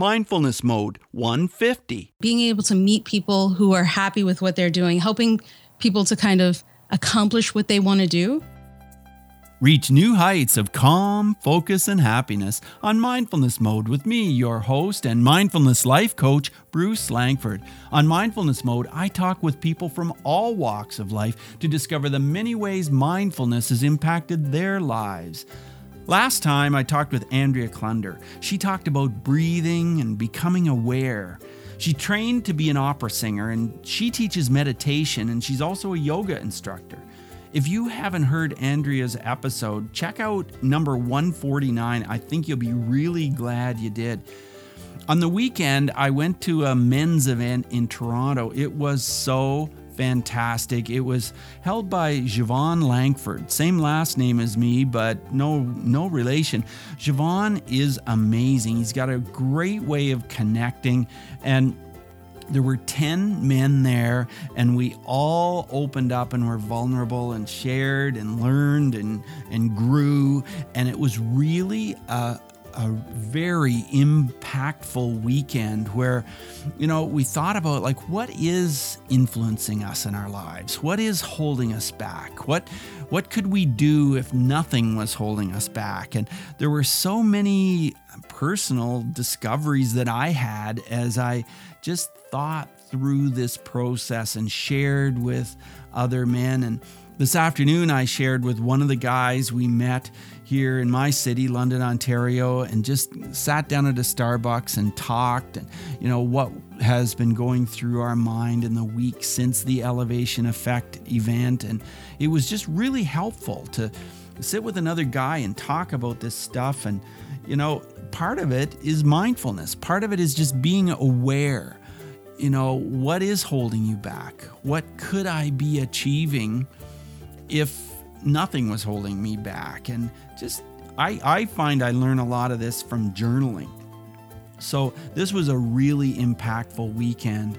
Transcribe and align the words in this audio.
Mindfulness 0.00 0.64
Mode 0.64 0.98
150. 1.10 2.14
Being 2.22 2.40
able 2.40 2.62
to 2.62 2.74
meet 2.74 3.04
people 3.04 3.50
who 3.50 3.74
are 3.74 3.84
happy 3.84 4.24
with 4.24 4.40
what 4.40 4.56
they're 4.56 4.70
doing, 4.70 4.98
helping 4.98 5.42
people 5.78 6.06
to 6.06 6.16
kind 6.16 6.40
of 6.40 6.64
accomplish 6.88 7.54
what 7.54 7.68
they 7.68 7.80
want 7.80 8.00
to 8.00 8.06
do. 8.06 8.42
Reach 9.60 9.90
new 9.90 10.14
heights 10.14 10.56
of 10.56 10.72
calm, 10.72 11.36
focus, 11.42 11.86
and 11.86 12.00
happiness 12.00 12.62
on 12.82 12.98
Mindfulness 12.98 13.60
Mode 13.60 13.88
with 13.88 14.06
me, 14.06 14.22
your 14.30 14.60
host 14.60 15.04
and 15.04 15.22
mindfulness 15.22 15.84
life 15.84 16.16
coach, 16.16 16.50
Bruce 16.70 17.10
Langford. 17.10 17.62
On 17.92 18.06
Mindfulness 18.06 18.64
Mode, 18.64 18.88
I 18.90 19.08
talk 19.08 19.42
with 19.42 19.60
people 19.60 19.90
from 19.90 20.14
all 20.24 20.54
walks 20.54 20.98
of 20.98 21.12
life 21.12 21.58
to 21.58 21.68
discover 21.68 22.08
the 22.08 22.18
many 22.18 22.54
ways 22.54 22.90
mindfulness 22.90 23.68
has 23.68 23.82
impacted 23.82 24.50
their 24.50 24.80
lives. 24.80 25.44
Last 26.10 26.42
time 26.42 26.74
I 26.74 26.82
talked 26.82 27.12
with 27.12 27.24
Andrea 27.32 27.68
Klunder. 27.68 28.20
She 28.40 28.58
talked 28.58 28.88
about 28.88 29.22
breathing 29.22 30.00
and 30.00 30.18
becoming 30.18 30.66
aware. 30.66 31.38
She 31.78 31.92
trained 31.92 32.44
to 32.46 32.52
be 32.52 32.68
an 32.68 32.76
opera 32.76 33.08
singer 33.10 33.50
and 33.50 33.78
she 33.86 34.10
teaches 34.10 34.50
meditation 34.50 35.28
and 35.28 35.42
she's 35.42 35.62
also 35.62 35.94
a 35.94 35.96
yoga 35.96 36.40
instructor. 36.40 36.98
If 37.52 37.68
you 37.68 37.86
haven't 37.86 38.24
heard 38.24 38.58
Andrea's 38.58 39.16
episode, 39.20 39.92
check 39.92 40.18
out 40.18 40.46
number 40.64 40.96
149. 40.96 42.04
I 42.08 42.18
think 42.18 42.48
you'll 42.48 42.58
be 42.58 42.72
really 42.72 43.28
glad 43.28 43.78
you 43.78 43.88
did. 43.88 44.20
On 45.08 45.20
the 45.20 45.28
weekend, 45.28 45.92
I 45.94 46.10
went 46.10 46.40
to 46.40 46.64
a 46.64 46.74
men's 46.74 47.28
event 47.28 47.66
in 47.70 47.86
Toronto. 47.86 48.50
It 48.52 48.72
was 48.72 49.04
so 49.04 49.70
fantastic. 50.00 50.88
It 50.88 51.00
was 51.00 51.34
held 51.60 51.90
by 51.90 52.20
Javon 52.20 52.82
Langford, 52.82 53.50
same 53.50 53.78
last 53.78 54.16
name 54.16 54.40
as 54.40 54.56
me, 54.56 54.82
but 54.84 55.30
no 55.30 55.60
no 55.60 56.06
relation. 56.06 56.64
Javon 56.96 57.60
is 57.70 58.00
amazing. 58.06 58.76
He's 58.76 58.94
got 58.94 59.10
a 59.10 59.18
great 59.18 59.82
way 59.82 60.12
of 60.12 60.26
connecting 60.28 61.06
and 61.42 61.76
there 62.48 62.62
were 62.62 62.78
10 62.78 63.46
men 63.46 63.84
there, 63.84 64.26
and 64.56 64.74
we 64.76 64.96
all 65.04 65.68
opened 65.70 66.10
up 66.10 66.32
and 66.32 66.48
were 66.48 66.58
vulnerable 66.58 67.30
and 67.30 67.48
shared 67.48 68.16
and 68.16 68.42
learned 68.42 68.96
and, 68.96 69.22
and 69.52 69.76
grew. 69.76 70.42
And 70.74 70.88
it 70.88 70.98
was 70.98 71.16
really 71.20 71.94
a, 72.08 72.40
a 72.74 72.88
very 72.88 73.84
impactful 73.92 75.22
weekend 75.22 75.88
where, 75.94 76.24
you 76.78 76.86
know, 76.86 77.04
we 77.04 77.24
thought 77.24 77.56
about 77.56 77.82
like 77.82 78.08
what 78.08 78.30
is 78.30 78.98
influencing 79.08 79.82
us 79.84 80.06
in 80.06 80.14
our 80.14 80.28
lives? 80.28 80.82
What 80.82 81.00
is 81.00 81.20
holding 81.20 81.72
us 81.72 81.90
back? 81.90 82.46
What 82.48 82.68
what 83.08 83.30
could 83.30 83.48
we 83.48 83.66
do 83.66 84.16
if 84.16 84.32
nothing 84.32 84.96
was 84.96 85.14
holding 85.14 85.52
us 85.52 85.68
back? 85.68 86.14
And 86.14 86.28
there 86.58 86.70
were 86.70 86.84
so 86.84 87.22
many 87.22 87.94
personal 88.28 89.04
discoveries 89.12 89.94
that 89.94 90.08
I 90.08 90.28
had 90.28 90.80
as 90.90 91.18
I 91.18 91.44
just 91.82 92.14
thought 92.14 92.68
through 92.90 93.30
this 93.30 93.56
process 93.56 94.36
and 94.36 94.50
shared 94.50 95.18
with 95.18 95.56
other 95.92 96.26
men. 96.26 96.62
And 96.62 96.80
this 97.18 97.36
afternoon, 97.36 97.90
I 97.90 98.04
shared 98.04 98.44
with 98.44 98.60
one 98.60 98.82
of 98.82 98.88
the 98.88 98.96
guys 98.96 99.52
we 99.52 99.68
met 99.68 100.10
here 100.50 100.80
in 100.80 100.90
my 100.90 101.10
city, 101.10 101.46
London, 101.46 101.80
Ontario, 101.80 102.62
and 102.62 102.84
just 102.84 103.12
sat 103.32 103.68
down 103.68 103.86
at 103.86 103.96
a 103.98 104.00
Starbucks 104.00 104.78
and 104.78 104.96
talked 104.96 105.56
and, 105.56 105.68
you 106.00 106.08
know, 106.08 106.18
what 106.18 106.50
has 106.80 107.14
been 107.14 107.34
going 107.34 107.66
through 107.66 108.00
our 108.00 108.16
mind 108.16 108.64
in 108.64 108.74
the 108.74 108.82
week 108.82 109.22
since 109.22 109.62
the 109.62 109.84
Elevation 109.84 110.46
Effect 110.46 110.98
event. 111.08 111.62
And 111.62 111.80
it 112.18 112.26
was 112.26 112.50
just 112.50 112.66
really 112.66 113.04
helpful 113.04 113.64
to 113.68 113.92
sit 114.40 114.60
with 114.60 114.76
another 114.76 115.04
guy 115.04 115.36
and 115.38 115.56
talk 115.56 115.92
about 115.92 116.18
this 116.18 116.34
stuff. 116.34 116.84
And, 116.84 117.00
you 117.46 117.54
know, 117.54 117.84
part 118.10 118.40
of 118.40 118.50
it 118.50 118.74
is 118.82 119.04
mindfulness, 119.04 119.76
part 119.76 120.02
of 120.02 120.12
it 120.12 120.18
is 120.18 120.34
just 120.34 120.60
being 120.60 120.90
aware 120.90 121.78
you 122.38 122.48
know, 122.48 122.72
what 122.72 123.22
is 123.22 123.42
holding 123.42 123.84
you 123.84 123.96
back? 123.96 124.44
What 124.62 124.84
could 124.96 125.26
I 125.26 125.50
be 125.50 125.80
achieving 125.80 126.66
if 127.50 127.78
nothing 128.24 128.70
was 128.70 128.82
holding 128.82 129.22
me 129.22 129.36
back? 129.36 129.90
And 129.90 130.10
just, 130.40 130.62
I, 130.98 131.20
I 131.22 131.44
find 131.44 131.82
I 131.82 131.92
learn 131.92 132.18
a 132.18 132.26
lot 132.26 132.50
of 132.50 132.58
this 132.58 132.82
from 132.82 133.12
journaling. 133.12 133.70
So 134.58 134.92
this 135.14 135.32
was 135.32 135.48
a 135.48 135.56
really 135.56 136.14
impactful 136.14 136.94
weekend. 136.94 137.58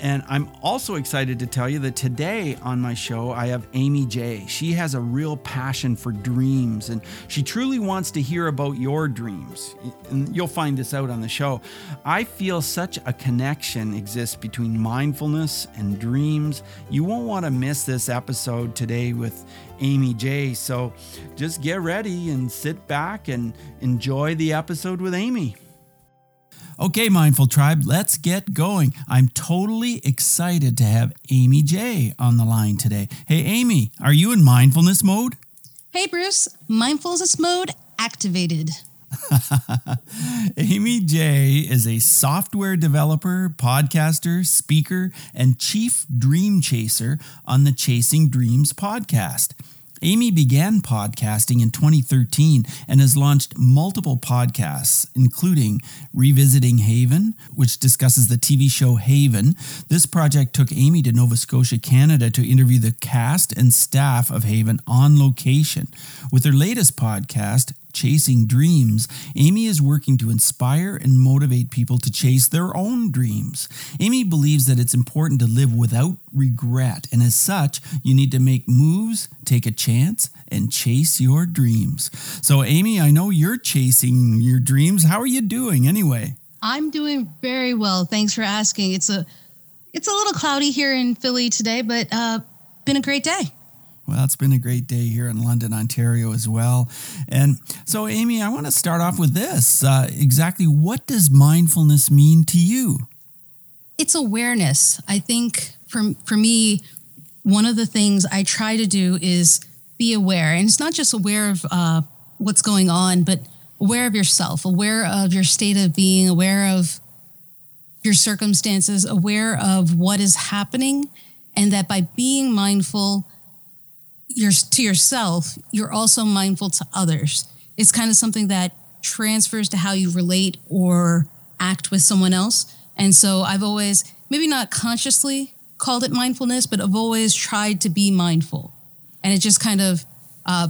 And 0.00 0.22
I'm 0.28 0.48
also 0.62 0.94
excited 0.94 1.38
to 1.40 1.46
tell 1.46 1.68
you 1.68 1.78
that 1.80 1.94
today 1.94 2.56
on 2.62 2.80
my 2.80 2.94
show, 2.94 3.32
I 3.32 3.48
have 3.48 3.66
Amy 3.74 4.06
J. 4.06 4.46
She 4.48 4.72
has 4.72 4.94
a 4.94 5.00
real 5.00 5.36
passion 5.36 5.94
for 5.94 6.10
dreams 6.10 6.88
and 6.88 7.02
she 7.28 7.42
truly 7.42 7.78
wants 7.78 8.10
to 8.12 8.22
hear 8.22 8.46
about 8.46 8.78
your 8.78 9.08
dreams. 9.08 9.74
And 10.10 10.34
you'll 10.34 10.46
find 10.46 10.76
this 10.76 10.94
out 10.94 11.10
on 11.10 11.20
the 11.20 11.28
show. 11.28 11.60
I 12.04 12.24
feel 12.24 12.62
such 12.62 12.98
a 13.04 13.12
connection 13.12 13.92
exists 13.94 14.36
between 14.36 14.78
mindfulness 14.78 15.66
and 15.76 15.98
dreams. 15.98 16.62
You 16.88 17.04
won't 17.04 17.26
want 17.26 17.44
to 17.44 17.50
miss 17.50 17.84
this 17.84 18.08
episode 18.08 18.74
today 18.74 19.12
with 19.12 19.44
Amy 19.80 20.14
J. 20.14 20.54
So 20.54 20.94
just 21.36 21.60
get 21.60 21.80
ready 21.80 22.30
and 22.30 22.50
sit 22.50 22.86
back 22.86 23.28
and 23.28 23.52
enjoy 23.80 24.34
the 24.34 24.54
episode 24.54 25.00
with 25.00 25.14
Amy. 25.14 25.56
Okay, 26.80 27.10
Mindful 27.10 27.46
Tribe, 27.46 27.82
let's 27.84 28.16
get 28.16 28.54
going. 28.54 28.94
I'm 29.06 29.28
totally 29.28 30.00
excited 30.02 30.78
to 30.78 30.84
have 30.84 31.12
Amy 31.30 31.60
J 31.62 32.14
on 32.18 32.38
the 32.38 32.44
line 32.46 32.78
today. 32.78 33.06
Hey, 33.26 33.42
Amy, 33.42 33.90
are 34.02 34.14
you 34.14 34.32
in 34.32 34.42
mindfulness 34.42 35.04
mode? 35.04 35.34
Hey, 35.90 36.06
Bruce, 36.06 36.48
mindfulness 36.68 37.38
mode 37.38 37.72
activated. 37.98 38.70
Amy 40.56 41.00
J 41.00 41.58
is 41.58 41.86
a 41.86 41.98
software 41.98 42.76
developer, 42.76 43.52
podcaster, 43.54 44.46
speaker, 44.46 45.12
and 45.34 45.58
chief 45.58 46.06
dream 46.16 46.62
chaser 46.62 47.18
on 47.44 47.64
the 47.64 47.72
Chasing 47.72 48.30
Dreams 48.30 48.72
podcast. 48.72 49.52
Amy 50.02 50.30
began 50.30 50.80
podcasting 50.80 51.62
in 51.62 51.70
2013 51.70 52.64
and 52.88 53.00
has 53.00 53.16
launched 53.16 53.58
multiple 53.58 54.16
podcasts, 54.16 55.06
including 55.14 55.80
Revisiting 56.14 56.78
Haven, 56.78 57.34
which 57.54 57.78
discusses 57.78 58.28
the 58.28 58.36
TV 58.36 58.70
show 58.70 58.94
Haven. 58.96 59.54
This 59.88 60.06
project 60.06 60.54
took 60.54 60.72
Amy 60.72 61.02
to 61.02 61.12
Nova 61.12 61.36
Scotia, 61.36 61.78
Canada 61.78 62.30
to 62.30 62.48
interview 62.48 62.78
the 62.78 62.94
cast 63.00 63.56
and 63.56 63.74
staff 63.74 64.30
of 64.30 64.44
Haven 64.44 64.80
on 64.86 65.18
location. 65.18 65.88
With 66.32 66.44
her 66.44 66.52
latest 66.52 66.96
podcast, 66.96 67.74
Chasing 67.92 68.46
Dreams, 68.46 69.08
Amy 69.36 69.66
is 69.66 69.82
working 69.82 70.16
to 70.18 70.30
inspire 70.30 70.96
and 70.96 71.18
motivate 71.18 71.70
people 71.70 71.98
to 71.98 72.10
chase 72.10 72.48
their 72.48 72.76
own 72.76 73.10
dreams. 73.10 73.68
Amy 74.00 74.24
believes 74.24 74.66
that 74.66 74.78
it's 74.78 74.94
important 74.94 75.40
to 75.40 75.46
live 75.46 75.74
without 75.74 76.16
regret, 76.34 77.06
and 77.12 77.22
as 77.22 77.34
such, 77.34 77.80
you 78.02 78.14
need 78.14 78.32
to 78.32 78.38
make 78.38 78.68
moves, 78.68 79.28
take 79.44 79.66
a 79.66 79.70
chance, 79.70 80.30
and 80.48 80.72
chase 80.72 81.20
your 81.20 81.46
dreams. 81.46 82.10
So, 82.42 82.62
Amy, 82.62 83.00
I 83.00 83.10
know 83.10 83.30
you're 83.30 83.58
chasing 83.58 84.40
your 84.40 84.60
dreams. 84.60 85.04
How 85.04 85.20
are 85.20 85.26
you 85.26 85.42
doing 85.42 85.86
anyway? 85.86 86.36
I'm 86.62 86.90
doing 86.90 87.32
very 87.40 87.74
well. 87.74 88.04
Thanks 88.04 88.34
for 88.34 88.42
asking. 88.42 88.92
It's 88.92 89.08
a 89.08 89.24
it's 89.92 90.08
a 90.08 90.12
little 90.12 90.34
cloudy 90.34 90.70
here 90.70 90.94
in 90.94 91.14
Philly 91.14 91.50
today, 91.50 91.82
but 91.82 92.08
uh, 92.12 92.40
been 92.84 92.96
a 92.96 93.00
great 93.00 93.24
day. 93.24 93.42
Well, 94.10 94.24
it's 94.24 94.34
been 94.34 94.52
a 94.52 94.58
great 94.58 94.88
day 94.88 95.06
here 95.06 95.28
in 95.28 95.40
London, 95.40 95.72
Ontario 95.72 96.32
as 96.32 96.48
well. 96.48 96.88
And 97.28 97.58
so, 97.84 98.08
Amy, 98.08 98.42
I 98.42 98.48
want 98.48 98.66
to 98.66 98.72
start 98.72 99.00
off 99.00 99.20
with 99.20 99.34
this. 99.34 99.84
Uh, 99.84 100.08
exactly 100.10 100.66
what 100.66 101.06
does 101.06 101.30
mindfulness 101.30 102.10
mean 102.10 102.42
to 102.46 102.58
you? 102.58 102.98
It's 103.98 104.16
awareness. 104.16 105.00
I 105.06 105.20
think 105.20 105.74
for, 105.86 106.14
for 106.24 106.36
me, 106.36 106.80
one 107.44 107.64
of 107.64 107.76
the 107.76 107.86
things 107.86 108.26
I 108.32 108.42
try 108.42 108.76
to 108.76 108.84
do 108.84 109.16
is 109.22 109.60
be 109.96 110.12
aware. 110.12 110.54
And 110.54 110.64
it's 110.64 110.80
not 110.80 110.92
just 110.92 111.14
aware 111.14 111.48
of 111.48 111.64
uh, 111.70 112.02
what's 112.38 112.62
going 112.62 112.90
on, 112.90 113.22
but 113.22 113.38
aware 113.80 114.08
of 114.08 114.16
yourself, 114.16 114.64
aware 114.64 115.06
of 115.06 115.32
your 115.32 115.44
state 115.44 115.76
of 115.76 115.94
being, 115.94 116.28
aware 116.28 116.76
of 116.76 116.98
your 118.02 118.14
circumstances, 118.14 119.04
aware 119.04 119.56
of 119.56 119.96
what 119.96 120.18
is 120.18 120.34
happening. 120.34 121.08
And 121.54 121.72
that 121.72 121.86
by 121.86 122.00
being 122.16 122.52
mindful, 122.52 123.24
you're 124.34 124.52
to 124.52 124.82
yourself, 124.82 125.58
you're 125.70 125.92
also 125.92 126.24
mindful 126.24 126.70
to 126.70 126.86
others. 126.94 127.46
It's 127.76 127.92
kind 127.92 128.10
of 128.10 128.16
something 128.16 128.48
that 128.48 128.72
transfers 129.02 129.68
to 129.70 129.76
how 129.76 129.92
you 129.92 130.10
relate 130.10 130.56
or 130.68 131.26
act 131.58 131.90
with 131.90 132.02
someone 132.02 132.32
else. 132.32 132.74
And 132.96 133.14
so 133.14 133.42
I've 133.42 133.62
always, 133.62 134.04
maybe 134.28 134.46
not 134.46 134.70
consciously 134.70 135.54
called 135.78 136.04
it 136.04 136.10
mindfulness, 136.10 136.66
but 136.66 136.80
I've 136.80 136.94
always 136.94 137.34
tried 137.34 137.80
to 137.82 137.88
be 137.88 138.10
mindful. 138.10 138.72
And 139.24 139.32
it 139.32 139.38
just 139.38 139.60
kind 139.60 139.80
of 139.80 140.04
uh, 140.46 140.68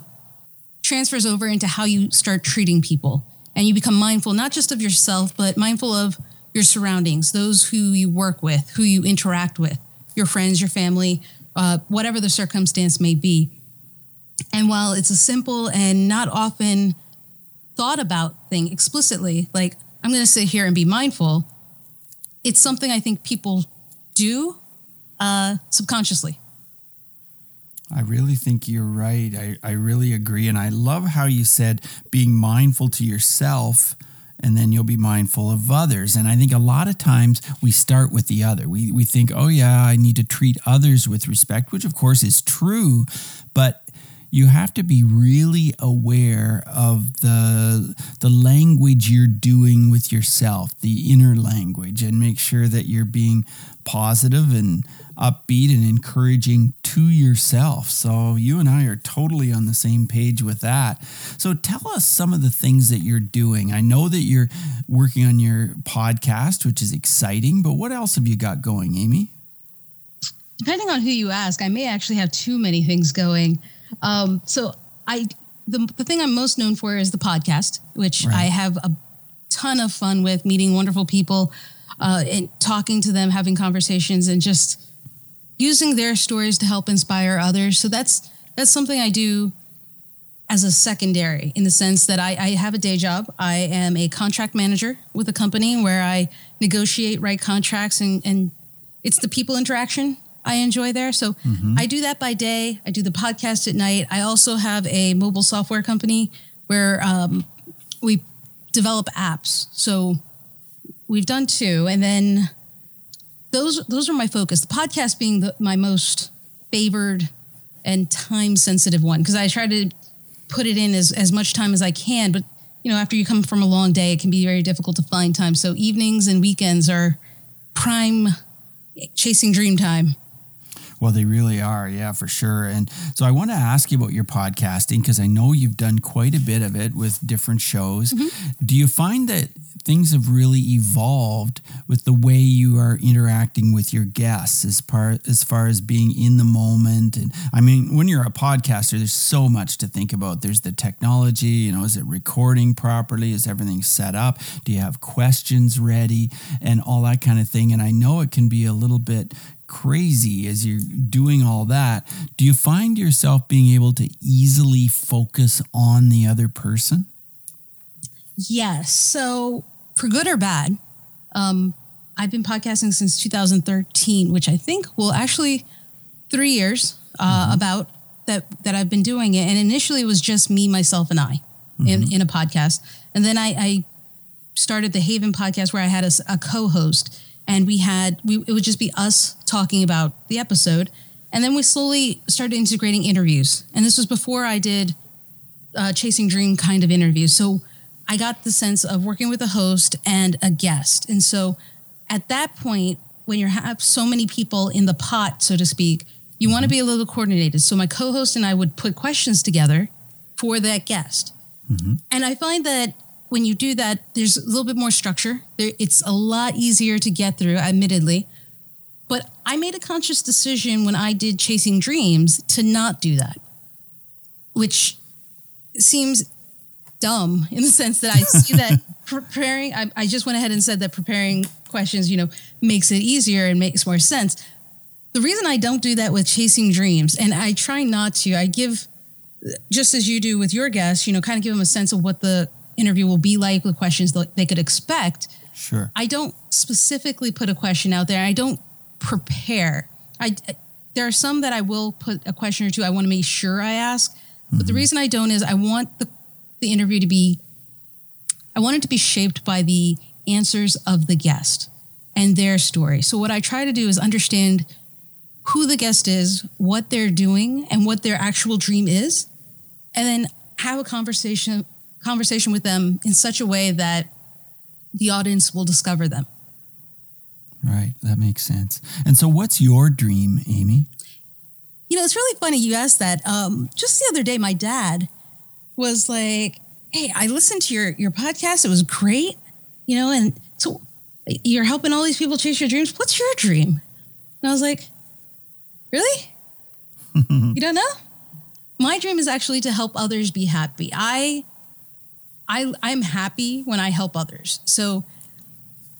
transfers 0.82 1.26
over 1.26 1.46
into 1.46 1.66
how 1.66 1.84
you 1.84 2.10
start 2.10 2.44
treating 2.44 2.80
people. 2.80 3.24
And 3.56 3.66
you 3.66 3.74
become 3.74 3.94
mindful, 3.94 4.32
not 4.32 4.52
just 4.52 4.70
of 4.70 4.80
yourself, 4.80 5.36
but 5.36 5.56
mindful 5.56 5.92
of 5.92 6.16
your 6.54 6.62
surroundings, 6.62 7.32
those 7.32 7.68
who 7.70 7.76
you 7.76 8.08
work 8.08 8.42
with, 8.42 8.70
who 8.76 8.84
you 8.84 9.02
interact 9.04 9.58
with, 9.58 9.78
your 10.14 10.26
friends, 10.26 10.60
your 10.60 10.70
family, 10.70 11.20
uh, 11.60 11.76
whatever 11.88 12.20
the 12.20 12.30
circumstance 12.30 12.98
may 12.98 13.14
be. 13.14 13.50
And 14.50 14.66
while 14.66 14.94
it's 14.94 15.10
a 15.10 15.16
simple 15.16 15.68
and 15.68 16.08
not 16.08 16.28
often 16.28 16.94
thought 17.76 18.00
about 18.00 18.48
thing 18.48 18.72
explicitly, 18.72 19.50
like 19.52 19.76
I'm 20.02 20.10
going 20.10 20.22
to 20.22 20.26
sit 20.26 20.44
here 20.44 20.64
and 20.64 20.74
be 20.74 20.86
mindful. 20.86 21.46
It's 22.42 22.60
something 22.60 22.90
I 22.90 22.98
think 22.98 23.22
people 23.24 23.64
do 24.14 24.56
uh, 25.20 25.56
subconsciously. 25.68 26.38
I 27.94 28.00
really 28.02 28.36
think 28.36 28.66
you're 28.66 28.82
right. 28.82 29.30
I, 29.36 29.56
I 29.62 29.72
really 29.72 30.14
agree. 30.14 30.48
And 30.48 30.56
I 30.56 30.70
love 30.70 31.08
how 31.08 31.26
you 31.26 31.44
said 31.44 31.82
being 32.10 32.32
mindful 32.32 32.88
to 32.88 33.04
yourself 33.04 33.96
and 34.42 34.56
then 34.56 34.72
you'll 34.72 34.84
be 34.84 34.96
mindful 34.96 35.50
of 35.50 35.70
others. 35.70 36.16
And 36.16 36.26
I 36.28 36.36
think 36.36 36.52
a 36.52 36.58
lot 36.58 36.88
of 36.88 36.98
times 36.98 37.40
we 37.62 37.70
start 37.70 38.12
with 38.12 38.28
the 38.28 38.42
other. 38.42 38.68
We, 38.68 38.90
we 38.92 39.04
think, 39.04 39.30
oh, 39.34 39.48
yeah, 39.48 39.84
I 39.84 39.96
need 39.96 40.16
to 40.16 40.24
treat 40.24 40.56
others 40.66 41.08
with 41.08 41.28
respect, 41.28 41.72
which 41.72 41.84
of 41.84 41.94
course 41.94 42.22
is 42.22 42.42
true. 42.42 43.04
But 43.54 43.82
you 44.30 44.46
have 44.46 44.72
to 44.74 44.82
be 44.82 45.02
really 45.02 45.74
aware 45.78 46.62
of 46.66 47.20
the 47.20 47.94
the 48.20 48.28
language 48.28 49.10
you're 49.10 49.26
doing 49.26 49.90
with 49.90 50.12
yourself, 50.12 50.78
the 50.80 51.12
inner 51.12 51.34
language, 51.34 52.02
and 52.02 52.20
make 52.20 52.38
sure 52.38 52.68
that 52.68 52.86
you're 52.86 53.04
being 53.04 53.44
positive 53.84 54.54
and 54.54 54.84
upbeat 55.18 55.74
and 55.74 55.84
encouraging 55.84 56.74
to 56.94 57.08
yourself. 57.08 57.88
So 57.88 58.34
you 58.34 58.58
and 58.58 58.68
I 58.68 58.84
are 58.86 58.96
totally 58.96 59.52
on 59.52 59.66
the 59.66 59.74
same 59.74 60.08
page 60.08 60.42
with 60.42 60.60
that. 60.60 61.04
So 61.38 61.54
tell 61.54 61.86
us 61.88 62.04
some 62.04 62.32
of 62.32 62.42
the 62.42 62.50
things 62.50 62.88
that 62.88 62.98
you're 62.98 63.20
doing. 63.20 63.72
I 63.72 63.80
know 63.80 64.08
that 64.08 64.18
you're 64.18 64.48
working 64.88 65.24
on 65.24 65.38
your 65.38 65.68
podcast, 65.84 66.66
which 66.66 66.82
is 66.82 66.92
exciting, 66.92 67.62
but 67.62 67.74
what 67.74 67.92
else 67.92 68.16
have 68.16 68.26
you 68.26 68.36
got 68.36 68.60
going, 68.60 68.96
Amy? 68.96 69.28
Depending 70.58 70.90
on 70.90 71.00
who 71.00 71.10
you 71.10 71.30
ask, 71.30 71.62
I 71.62 71.68
may 71.68 71.86
actually 71.86 72.16
have 72.16 72.32
too 72.32 72.58
many 72.58 72.82
things 72.82 73.12
going. 73.12 73.60
Um, 74.02 74.42
so 74.44 74.74
I 75.06 75.26
the, 75.68 75.88
the 75.96 76.04
thing 76.04 76.20
I'm 76.20 76.34
most 76.34 76.58
known 76.58 76.74
for 76.74 76.96
is 76.96 77.12
the 77.12 77.18
podcast, 77.18 77.78
which 77.94 78.24
right. 78.26 78.34
I 78.34 78.42
have 78.46 78.76
a 78.78 78.90
ton 79.48 79.78
of 79.78 79.92
fun 79.92 80.24
with, 80.24 80.44
meeting 80.44 80.74
wonderful 80.74 81.06
people, 81.06 81.52
uh, 82.00 82.24
and 82.26 82.48
talking 82.60 83.00
to 83.02 83.12
them, 83.12 83.30
having 83.30 83.54
conversations, 83.54 84.26
and 84.26 84.42
just 84.42 84.80
using 85.60 85.96
their 85.96 86.16
stories 86.16 86.58
to 86.58 86.66
help 86.66 86.88
inspire 86.88 87.38
others. 87.38 87.78
So 87.78 87.88
that's 87.88 88.28
that's 88.56 88.70
something 88.70 89.00
I 89.00 89.10
do 89.10 89.52
as 90.48 90.64
a 90.64 90.72
secondary 90.72 91.52
in 91.54 91.62
the 91.62 91.70
sense 91.70 92.06
that 92.06 92.18
I, 92.18 92.30
I 92.30 92.48
have 92.56 92.74
a 92.74 92.78
day 92.78 92.96
job. 92.96 93.32
I 93.38 93.56
am 93.58 93.96
a 93.96 94.08
contract 94.08 94.54
manager 94.54 94.98
with 95.14 95.28
a 95.28 95.32
company 95.32 95.80
where 95.80 96.02
I 96.02 96.28
negotiate, 96.60 97.20
write 97.20 97.40
contracts, 97.40 98.00
and, 98.00 98.20
and 98.26 98.50
it's 99.04 99.20
the 99.20 99.28
people 99.28 99.56
interaction 99.56 100.16
I 100.44 100.54
enjoy 100.56 100.92
there. 100.92 101.12
So 101.12 101.34
mm-hmm. 101.34 101.76
I 101.78 101.86
do 101.86 102.00
that 102.00 102.18
by 102.18 102.34
day. 102.34 102.80
I 102.84 102.90
do 102.90 103.02
the 103.02 103.10
podcast 103.10 103.68
at 103.68 103.76
night. 103.76 104.06
I 104.10 104.22
also 104.22 104.56
have 104.56 104.86
a 104.88 105.14
mobile 105.14 105.42
software 105.42 105.82
company 105.82 106.32
where 106.66 107.00
um, 107.04 107.44
we 108.02 108.22
develop 108.72 109.06
apps. 109.16 109.68
So 109.70 110.16
we've 111.06 111.26
done 111.26 111.46
two, 111.46 111.86
and 111.86 112.02
then 112.02 112.50
those 113.50 113.84
those 113.86 114.08
are 114.08 114.12
my 114.12 114.26
focus. 114.26 114.60
The 114.60 114.72
podcast 114.72 115.18
being 115.18 115.40
the, 115.40 115.54
my 115.58 115.76
most 115.76 116.30
favored 116.70 117.28
and 117.84 118.10
time 118.10 118.56
sensitive 118.56 119.02
one 119.02 119.20
because 119.20 119.34
I 119.34 119.48
try 119.48 119.66
to 119.66 119.90
put 120.48 120.66
it 120.66 120.76
in 120.76 120.94
as 120.94 121.12
as 121.12 121.32
much 121.32 121.52
time 121.52 121.72
as 121.72 121.82
I 121.82 121.90
can. 121.90 122.32
But 122.32 122.44
you 122.82 122.90
know, 122.90 122.96
after 122.96 123.16
you 123.16 123.24
come 123.24 123.42
from 123.42 123.62
a 123.62 123.66
long 123.66 123.92
day, 123.92 124.12
it 124.12 124.20
can 124.20 124.30
be 124.30 124.44
very 124.44 124.62
difficult 124.62 124.96
to 124.96 125.02
find 125.02 125.34
time. 125.34 125.54
So 125.54 125.74
evenings 125.76 126.26
and 126.26 126.40
weekends 126.40 126.88
are 126.88 127.18
prime 127.74 128.28
chasing 129.14 129.52
dream 129.52 129.76
time. 129.76 130.16
Well, 131.00 131.12
they 131.12 131.24
really 131.24 131.60
are. 131.60 131.88
Yeah, 131.88 132.12
for 132.12 132.28
sure. 132.28 132.64
And 132.64 132.90
so 133.14 133.24
I 133.24 133.30
want 133.30 133.50
to 133.50 133.56
ask 133.56 133.90
you 133.90 133.98
about 133.98 134.12
your 134.12 134.24
podcasting 134.24 135.00
because 135.00 135.18
I 135.18 135.26
know 135.26 135.52
you've 135.52 135.76
done 135.76 135.98
quite 135.98 136.34
a 136.34 136.40
bit 136.40 136.62
of 136.62 136.76
it 136.76 136.94
with 136.94 137.26
different 137.26 137.62
shows. 137.62 138.12
Mm-hmm. 138.12 138.64
Do 138.64 138.76
you 138.76 138.86
find 138.86 139.28
that 139.28 139.48
things 139.82 140.12
have 140.12 140.30
really 140.30 140.60
evolved 140.60 141.60
with 141.88 142.04
the 142.04 142.12
way 142.12 142.36
you 142.36 142.76
are 142.78 142.98
interacting 143.02 143.72
with 143.72 143.92
your 143.92 144.04
guests 144.04 144.64
as 144.64 144.80
part 144.80 145.26
as 145.26 145.42
far 145.42 145.66
as 145.66 145.80
being 145.80 146.16
in 146.16 146.36
the 146.36 146.44
moment 146.44 147.16
and 147.16 147.32
I 147.52 147.60
mean 147.60 147.96
when 147.96 148.06
you're 148.06 148.26
a 148.26 148.30
podcaster 148.30 148.98
there's 148.98 149.12
so 149.12 149.48
much 149.48 149.78
to 149.78 149.86
think 149.86 150.12
about 150.12 150.42
there's 150.42 150.60
the 150.60 150.72
technology 150.72 151.46
you 151.46 151.72
know 151.72 151.84
is 151.84 151.96
it 151.96 152.04
recording 152.04 152.74
properly 152.74 153.32
is 153.32 153.46
everything 153.46 153.82
set 153.82 154.14
up 154.14 154.38
do 154.64 154.72
you 154.72 154.80
have 154.80 155.00
questions 155.00 155.78
ready 155.80 156.30
and 156.60 156.80
all 156.82 157.02
that 157.02 157.20
kind 157.20 157.40
of 157.40 157.48
thing 157.48 157.72
and 157.72 157.80
I 157.80 157.90
know 157.90 158.20
it 158.20 158.30
can 158.30 158.48
be 158.48 158.66
a 158.66 158.72
little 158.72 158.98
bit 158.98 159.32
crazy 159.70 160.48
as 160.48 160.66
you're 160.66 160.80
doing 161.08 161.42
all 161.42 161.64
that, 161.66 162.06
do 162.36 162.44
you 162.44 162.52
find 162.52 162.98
yourself 162.98 163.46
being 163.48 163.72
able 163.72 163.94
to 163.94 164.10
easily 164.20 164.88
focus 164.88 165.62
on 165.72 166.08
the 166.08 166.26
other 166.26 166.48
person? 166.48 167.06
Yes. 168.36 168.92
So, 168.92 169.64
for 169.94 170.08
good 170.08 170.26
or 170.26 170.36
bad, 170.36 170.76
um, 171.34 171.72
I've 172.18 172.30
been 172.30 172.42
podcasting 172.42 172.92
since 172.92 173.22
2013, 173.22 174.32
which 174.32 174.48
I 174.48 174.56
think 174.56 174.86
will 174.96 175.12
actually 175.12 175.64
three 176.30 176.50
years 176.50 176.98
uh, 177.18 177.44
mm-hmm. 177.46 177.54
about 177.54 177.88
that 178.26 178.44
that 178.64 178.74
I've 178.74 178.90
been 178.90 179.02
doing 179.02 179.34
it. 179.34 179.46
And 179.46 179.56
initially, 179.56 180.02
it 180.02 180.06
was 180.06 180.20
just 180.20 180.50
me, 180.50 180.66
myself, 180.68 181.10
and 181.10 181.20
I 181.20 181.40
mm-hmm. 181.78 181.86
in 181.86 182.12
in 182.12 182.20
a 182.20 182.26
podcast, 182.26 182.80
and 183.14 183.24
then 183.24 183.38
I, 183.38 183.54
I 183.56 183.84
started 184.54 184.92
the 184.92 185.00
Haven 185.00 185.32
podcast 185.32 185.72
where 185.72 185.82
I 185.82 185.86
had 185.86 186.04
a, 186.04 186.10
a 186.28 186.38
co-host 186.38 187.22
and 187.50 187.66
we 187.66 187.78
had 187.78 188.20
we 188.24 188.36
it 188.46 188.52
would 188.52 188.62
just 188.62 188.78
be 188.78 188.92
us 188.96 189.34
talking 189.44 189.82
about 189.82 190.12
the 190.28 190.38
episode. 190.38 190.88
And 191.32 191.44
then 191.44 191.54
we 191.54 191.62
slowly 191.62 192.22
started 192.28 192.56
integrating 192.56 193.04
interviews. 193.04 193.64
And 193.74 193.84
this 193.84 193.96
was 193.96 194.06
before 194.06 194.44
i 194.44 194.58
did 194.58 194.94
uh, 195.76 195.92
chasing 195.92 196.28
dream 196.28 196.56
kind 196.56 196.82
of 196.84 196.90
interviews. 196.90 197.36
So 197.36 197.60
i 198.08 198.16
got 198.16 198.44
the 198.44 198.52
sense 198.52 198.84
of 198.84 199.04
working 199.04 199.28
with 199.28 199.42
a 199.42 199.48
host 199.48 199.96
and 200.06 200.36
a 200.40 200.50
guest. 200.50 201.08
And 201.10 201.22
so 201.22 201.58
at 202.08 202.28
that 202.28 202.56
point 202.56 202.98
when 203.24 203.38
you 203.38 203.48
have 203.48 203.82
so 203.82 204.06
many 204.06 204.26
people 204.26 204.68
in 204.68 204.86
the 204.86 204.94
pot 204.94 205.42
so 205.42 205.56
to 205.56 205.66
speak 205.66 206.04
you 206.38 206.50
want 206.50 206.62
to 206.62 206.70
be 206.70 206.78
a 206.78 206.84
little 206.84 207.04
coordinated. 207.04 207.60
So 207.60 207.76
my 207.76 207.88
co-host 207.88 208.36
and 208.36 208.46
i 208.46 208.54
would 208.54 208.76
put 208.76 208.94
questions 208.94 209.42
together 209.42 209.88
for 210.36 210.60
that 210.60 210.86
guest. 210.86 211.34
Mm-hmm. 211.70 211.94
and 212.10 212.24
i 212.24 212.34
find 212.34 212.64
that 212.66 212.94
when 213.30 213.44
you 213.44 213.54
do 213.54 213.74
that, 213.76 214.14
there's 214.14 214.36
a 214.36 214.44
little 214.44 214.64
bit 214.64 214.76
more 214.76 214.90
structure. 214.90 215.42
There, 215.56 215.72
it's 215.78 216.02
a 216.02 216.12
lot 216.12 216.56
easier 216.56 216.98
to 216.98 217.10
get 217.10 217.38
through, 217.38 217.56
admittedly. 217.56 218.26
But 219.08 219.30
I 219.46 219.56
made 219.56 219.74
a 219.74 219.78
conscious 219.78 220.20
decision 220.20 220.84
when 220.84 220.94
I 220.94 221.12
did 221.12 221.38
Chasing 221.38 221.80
Dreams 221.80 222.42
to 222.48 222.62
not 222.62 223.00
do 223.00 223.16
that, 223.16 223.38
which 224.52 224.96
seems 225.76 226.24
dumb 226.98 227.46
in 227.50 227.62
the 227.62 227.70
sense 227.70 228.00
that 228.00 228.14
I 228.14 228.18
see 228.20 228.54
that 228.54 228.80
preparing, 229.06 229.74
I, 229.74 229.90
I 229.96 230.06
just 230.06 230.26
went 230.26 230.36
ahead 230.36 230.50
and 230.50 230.62
said 230.62 230.80
that 230.80 230.92
preparing 230.92 231.44
questions, 231.68 232.10
you 232.10 232.16
know, 232.16 232.28
makes 232.60 232.90
it 232.90 232.96
easier 232.96 233.46
and 233.46 233.58
makes 233.58 233.86
more 233.86 233.98
sense. 233.98 234.44
The 235.12 235.20
reason 235.20 235.46
I 235.46 235.56
don't 235.56 235.82
do 235.82 235.94
that 235.96 236.12
with 236.12 236.26
Chasing 236.26 236.72
Dreams, 236.72 237.16
and 237.18 237.32
I 237.32 237.52
try 237.52 237.84
not 237.84 238.14
to, 238.16 238.34
I 238.34 238.46
give, 238.46 238.86
just 239.70 239.94
as 239.94 240.08
you 240.08 240.20
do 240.20 240.38
with 240.38 240.52
your 240.52 240.68
guests, 240.68 241.06
you 241.06 241.12
know, 241.12 241.20
kind 241.20 241.36
of 241.36 241.42
give 241.44 241.52
them 241.52 241.60
a 241.60 241.66
sense 241.66 241.92
of 241.92 242.02
what 242.02 242.20
the 242.20 242.48
interview 242.80 243.06
will 243.06 243.18
be 243.18 243.36
like, 243.36 243.62
the 243.62 243.72
questions 243.72 244.12
that 244.12 244.36
they 244.36 244.46
could 244.46 244.58
expect. 244.58 245.28
Sure. 245.54 245.92
I 245.94 246.06
don't 246.06 246.34
specifically 246.50 247.30
put 247.30 247.48
a 247.48 247.54
question 247.54 247.92
out 247.92 248.08
there. 248.08 248.24
I 248.24 248.32
don't 248.32 248.58
prepare. 248.98 249.88
I 250.18 250.36
there 250.94 251.06
are 251.06 251.12
some 251.12 251.42
that 251.42 251.52
I 251.52 251.60
will 251.60 251.92
put 251.92 252.26
a 252.26 252.32
question 252.32 252.66
or 252.66 252.70
two. 252.70 252.82
I 252.82 252.90
want 252.90 253.04
to 253.04 253.08
make 253.08 253.24
sure 253.24 253.60
I 253.60 253.72
ask. 253.72 254.12
Mm-hmm. 254.12 254.58
But 254.58 254.66
the 254.66 254.72
mm-hmm. 254.72 254.76
reason 254.76 254.98
I 254.98 255.06
don't 255.06 255.30
is 255.30 255.42
I 255.42 255.54
want 255.54 255.98
the 255.98 256.08
the 256.60 256.72
interview 256.72 257.00
to 257.00 257.06
be 257.06 257.40
I 258.56 258.60
want 258.60 258.76
it 258.76 258.82
to 258.82 258.88
be 258.88 258.96
shaped 258.96 259.44
by 259.44 259.62
the 259.62 259.96
answers 260.26 260.76
of 260.86 261.06
the 261.06 261.16
guest 261.16 261.70
and 262.16 262.36
their 262.36 262.58
story. 262.58 263.02
So 263.02 263.18
what 263.18 263.30
I 263.30 263.40
try 263.40 263.64
to 263.64 263.72
do 263.72 263.88
is 263.88 263.98
understand 263.98 264.66
who 265.48 265.66
the 265.66 265.76
guest 265.76 266.06
is, 266.06 266.46
what 266.58 266.90
they're 266.90 267.10
doing, 267.10 267.66
and 267.70 267.86
what 267.86 268.02
their 268.02 268.16
actual 268.16 268.56
dream 268.56 268.86
is, 268.86 269.26
and 269.94 270.06
then 270.06 270.26
have 270.58 270.78
a 270.78 270.84
conversation 270.84 271.64
conversation 272.02 272.52
with 272.52 272.62
them 272.62 273.00
in 273.04 273.12
such 273.12 273.40
a 273.40 273.46
way 273.46 273.70
that 273.70 274.06
the 274.92 275.10
audience 275.10 275.54
will 275.54 275.64
discover 275.64 276.08
them. 276.08 276.26
Right, 277.62 277.94
that 278.02 278.18
makes 278.18 278.44
sense. 278.44 278.80
And 279.04 279.16
so, 279.16 279.28
what's 279.28 279.60
your 279.60 279.90
dream, 279.90 280.40
Amy? 280.48 280.86
You 281.88 281.98
know, 281.98 282.04
it's 282.04 282.16
really 282.16 282.38
funny 282.38 282.58
you 282.58 282.74
asked 282.74 283.00
that. 283.00 283.20
Um, 283.26 283.68
just 283.74 283.98
the 283.98 284.06
other 284.10 284.22
day, 284.22 284.38
my 284.38 284.54
dad 284.54 285.08
was 285.76 286.08
like, 286.08 286.58
"Hey, 286.90 287.12
I 287.14 287.26
listened 287.26 287.62
to 287.62 287.74
your 287.74 287.90
your 287.98 288.10
podcast. 288.10 288.64
It 288.64 288.68
was 288.68 288.82
great. 288.82 289.36
You 289.86 289.96
know, 289.96 290.10
and 290.10 290.40
so 290.56 290.80
you're 291.44 291.64
helping 291.64 291.92
all 291.92 292.02
these 292.02 292.16
people 292.16 292.38
chase 292.38 292.60
your 292.60 292.68
dreams. 292.68 292.96
What's 292.98 293.18
your 293.18 293.28
dream?" 293.36 293.82
And 294.42 294.48
I 294.48 294.52
was 294.52 294.62
like, 294.62 294.88
"Really? 295.92 296.32
you 297.28 297.60
don't 297.60 297.74
know?" 297.74 297.90
My 298.78 298.98
dream 298.98 299.18
is 299.18 299.28
actually 299.28 299.60
to 299.62 299.72
help 299.72 299.92
others 299.94 300.30
be 300.30 300.46
happy. 300.46 300.90
I 300.94 301.44
I 302.50 302.72
I'm 302.82 303.02
happy 303.02 303.62
when 303.62 303.78
I 303.78 303.90
help 303.90 304.16
others. 304.16 304.60
So 304.64 305.04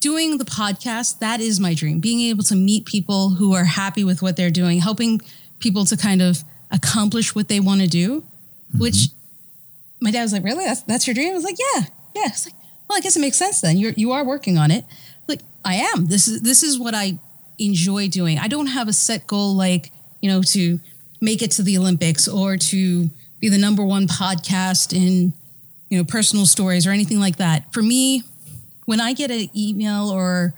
doing 0.00 0.38
the 0.38 0.45
podcast, 0.45 1.21
that 1.21 1.40
is 1.40 1.61
my 1.61 1.75
dream. 1.75 2.00
Being 2.00 2.21
able 2.23 2.42
to 2.45 2.57
meet 2.57 2.85
people 2.85 3.30
who 3.30 3.54
are 3.54 3.64
happy 3.64 4.02
with 4.02 4.21
what 4.21 4.37
they're 4.37 4.50
doing, 4.50 4.80
helping 4.80 5.21
people 5.61 5.85
to 5.85 5.97
kind 5.97 6.21
of 6.21 6.42
accomplish 6.73 7.35
what 7.35 7.49
they 7.49 7.61
want 7.61 7.83
to 7.83 7.87
do, 7.87 8.23
mm-hmm. 8.23 8.78
which 8.80 9.09
my 10.00 10.11
dad 10.11 10.23
was 10.23 10.33
like, 10.33 10.42
Really? 10.42 10.64
That's 10.64 10.83
that's 10.83 11.07
your 11.07 11.14
dream? 11.14 11.30
I 11.30 11.35
was 11.35 11.45
like, 11.45 11.57
Yeah, 11.59 11.85
yeah. 12.16 12.26
It's 12.26 12.47
like, 12.47 12.57
well, 12.88 12.99
I 12.99 13.00
guess 13.00 13.16
it 13.16 13.21
makes 13.21 13.37
sense 13.37 13.61
then. 13.61 13.78
You're 13.78 13.92
you 13.92 14.11
are 14.11 14.25
working 14.25 14.59
on 14.59 14.73
it. 14.73 14.85
Like 15.28 15.40
I 15.64 15.76
am. 15.76 16.07
This 16.07 16.26
is 16.26 16.42
this 16.42 16.64
is 16.64 16.80
what 16.80 16.95
I 16.95 17.19
enjoy 17.61 18.09
doing. 18.09 18.38
I 18.38 18.49
don't 18.49 18.66
have 18.66 18.88
a 18.88 18.92
set 18.92 19.28
goal 19.28 19.54
like, 19.54 19.92
you 20.21 20.28
know, 20.28 20.42
to 20.42 20.80
make 21.21 21.42
it 21.42 21.52
to 21.52 21.62
the 21.62 21.78
Olympics 21.78 22.26
or 22.26 22.57
to 22.57 23.09
be 23.38 23.49
the 23.49 23.59
number 23.59 23.85
one 23.85 24.09
podcast 24.09 24.92
in, 24.92 25.33
you 25.90 25.99
know, 25.99 26.04
personal 26.04 26.47
stories 26.47 26.87
or 26.87 26.90
anything 26.90 27.20
like 27.20 27.37
that. 27.37 27.73
For 27.75 27.82
me, 27.82 28.23
when 28.87 29.00
I 29.00 29.12
get 29.12 29.30
an 29.30 29.50
email 29.54 30.09
or 30.09 30.54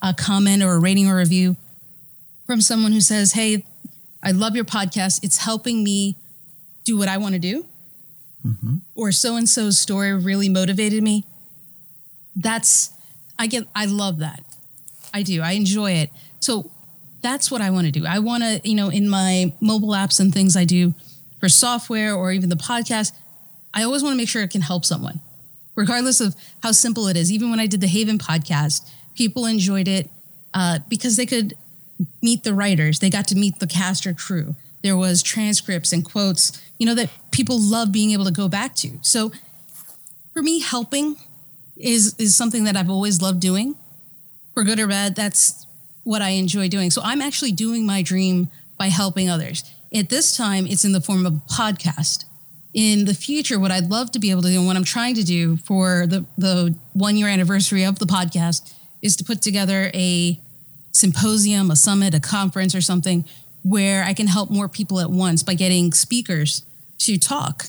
a 0.00 0.14
comment 0.14 0.62
or 0.62 0.74
a 0.74 0.78
rating 0.78 1.08
or 1.08 1.16
review 1.16 1.56
from 2.46 2.60
someone 2.60 2.92
who 2.92 3.00
says, 3.00 3.32
Hey, 3.32 3.66
I 4.22 4.30
love 4.30 4.56
your 4.56 4.64
podcast. 4.64 5.22
It's 5.22 5.38
helping 5.38 5.84
me 5.84 6.16
do 6.84 6.96
what 6.96 7.08
I 7.08 7.18
want 7.18 7.34
to 7.34 7.38
do. 7.38 7.66
Mm-hmm. 8.46 8.76
Or 8.94 9.12
so 9.12 9.36
and 9.36 9.48
so's 9.48 9.78
story 9.78 10.14
really 10.14 10.48
motivated 10.48 11.02
me. 11.02 11.24
That's, 12.36 12.90
I 13.38 13.48
get, 13.48 13.66
I 13.74 13.86
love 13.86 14.18
that. 14.18 14.44
I 15.12 15.22
do. 15.22 15.42
I 15.42 15.52
enjoy 15.52 15.92
it. 15.92 16.10
So 16.40 16.70
that's 17.20 17.50
what 17.50 17.60
I 17.60 17.70
want 17.70 17.86
to 17.86 17.92
do. 17.92 18.06
I 18.06 18.20
want 18.20 18.44
to, 18.44 18.60
you 18.64 18.76
know, 18.76 18.88
in 18.88 19.08
my 19.08 19.52
mobile 19.60 19.90
apps 19.90 20.20
and 20.20 20.32
things 20.32 20.56
I 20.56 20.64
do 20.64 20.94
for 21.40 21.48
software 21.48 22.14
or 22.14 22.32
even 22.32 22.48
the 22.48 22.56
podcast, 22.56 23.12
I 23.74 23.82
always 23.82 24.02
want 24.02 24.14
to 24.14 24.16
make 24.16 24.28
sure 24.28 24.42
it 24.42 24.50
can 24.50 24.60
help 24.62 24.84
someone, 24.84 25.20
regardless 25.74 26.20
of 26.20 26.34
how 26.62 26.72
simple 26.72 27.06
it 27.08 27.16
is. 27.16 27.30
Even 27.30 27.50
when 27.50 27.60
I 27.60 27.66
did 27.66 27.80
the 27.80 27.86
Haven 27.86 28.18
podcast, 28.18 28.88
people 29.14 29.46
enjoyed 29.46 29.88
it 29.88 30.10
uh, 30.54 30.78
because 30.88 31.16
they 31.16 31.26
could 31.26 31.54
meet 32.22 32.44
the 32.44 32.54
writers, 32.54 33.00
they 33.00 33.10
got 33.10 33.26
to 33.28 33.34
meet 33.34 33.58
the 33.58 33.66
cast 33.66 34.06
or 34.06 34.14
crew. 34.14 34.54
There 34.82 34.96
was 34.96 35.22
transcripts 35.22 35.92
and 35.92 36.04
quotes, 36.04 36.60
you 36.78 36.86
know, 36.86 36.94
that 36.94 37.10
people 37.32 37.60
love 37.60 37.90
being 37.90 38.12
able 38.12 38.24
to 38.24 38.30
go 38.30 38.48
back 38.48 38.74
to. 38.76 38.98
So 39.02 39.32
for 40.32 40.42
me, 40.42 40.60
helping 40.60 41.16
is 41.76 42.14
is 42.18 42.36
something 42.36 42.64
that 42.64 42.76
I've 42.76 42.90
always 42.90 43.20
loved 43.20 43.40
doing. 43.40 43.74
For 44.54 44.64
good 44.64 44.78
or 44.78 44.86
bad, 44.86 45.14
that's 45.14 45.66
what 46.04 46.22
I 46.22 46.30
enjoy 46.30 46.68
doing. 46.68 46.90
So 46.90 47.02
I'm 47.04 47.20
actually 47.20 47.52
doing 47.52 47.86
my 47.86 48.02
dream 48.02 48.48
by 48.78 48.86
helping 48.86 49.28
others. 49.28 49.64
At 49.92 50.08
this 50.08 50.36
time, 50.36 50.66
it's 50.66 50.84
in 50.84 50.92
the 50.92 51.00
form 51.00 51.26
of 51.26 51.34
a 51.34 51.36
podcast. 51.52 52.24
In 52.78 53.06
the 53.06 53.14
future, 53.14 53.58
what 53.58 53.72
I'd 53.72 53.90
love 53.90 54.12
to 54.12 54.20
be 54.20 54.30
able 54.30 54.42
to 54.42 54.50
do 54.50 54.56
and 54.56 54.68
what 54.68 54.76
I'm 54.76 54.84
trying 54.84 55.16
to 55.16 55.24
do 55.24 55.56
for 55.56 56.06
the, 56.06 56.24
the 56.38 56.76
one 56.92 57.16
year 57.16 57.26
anniversary 57.26 57.82
of 57.82 57.98
the 57.98 58.04
podcast 58.04 58.72
is 59.02 59.16
to 59.16 59.24
put 59.24 59.42
together 59.42 59.90
a 59.94 60.40
symposium, 60.92 61.72
a 61.72 61.76
summit, 61.76 62.14
a 62.14 62.20
conference, 62.20 62.76
or 62.76 62.80
something 62.80 63.24
where 63.64 64.04
I 64.04 64.14
can 64.14 64.28
help 64.28 64.48
more 64.48 64.68
people 64.68 65.00
at 65.00 65.10
once 65.10 65.42
by 65.42 65.54
getting 65.54 65.92
speakers 65.92 66.64
to 66.98 67.18
talk 67.18 67.66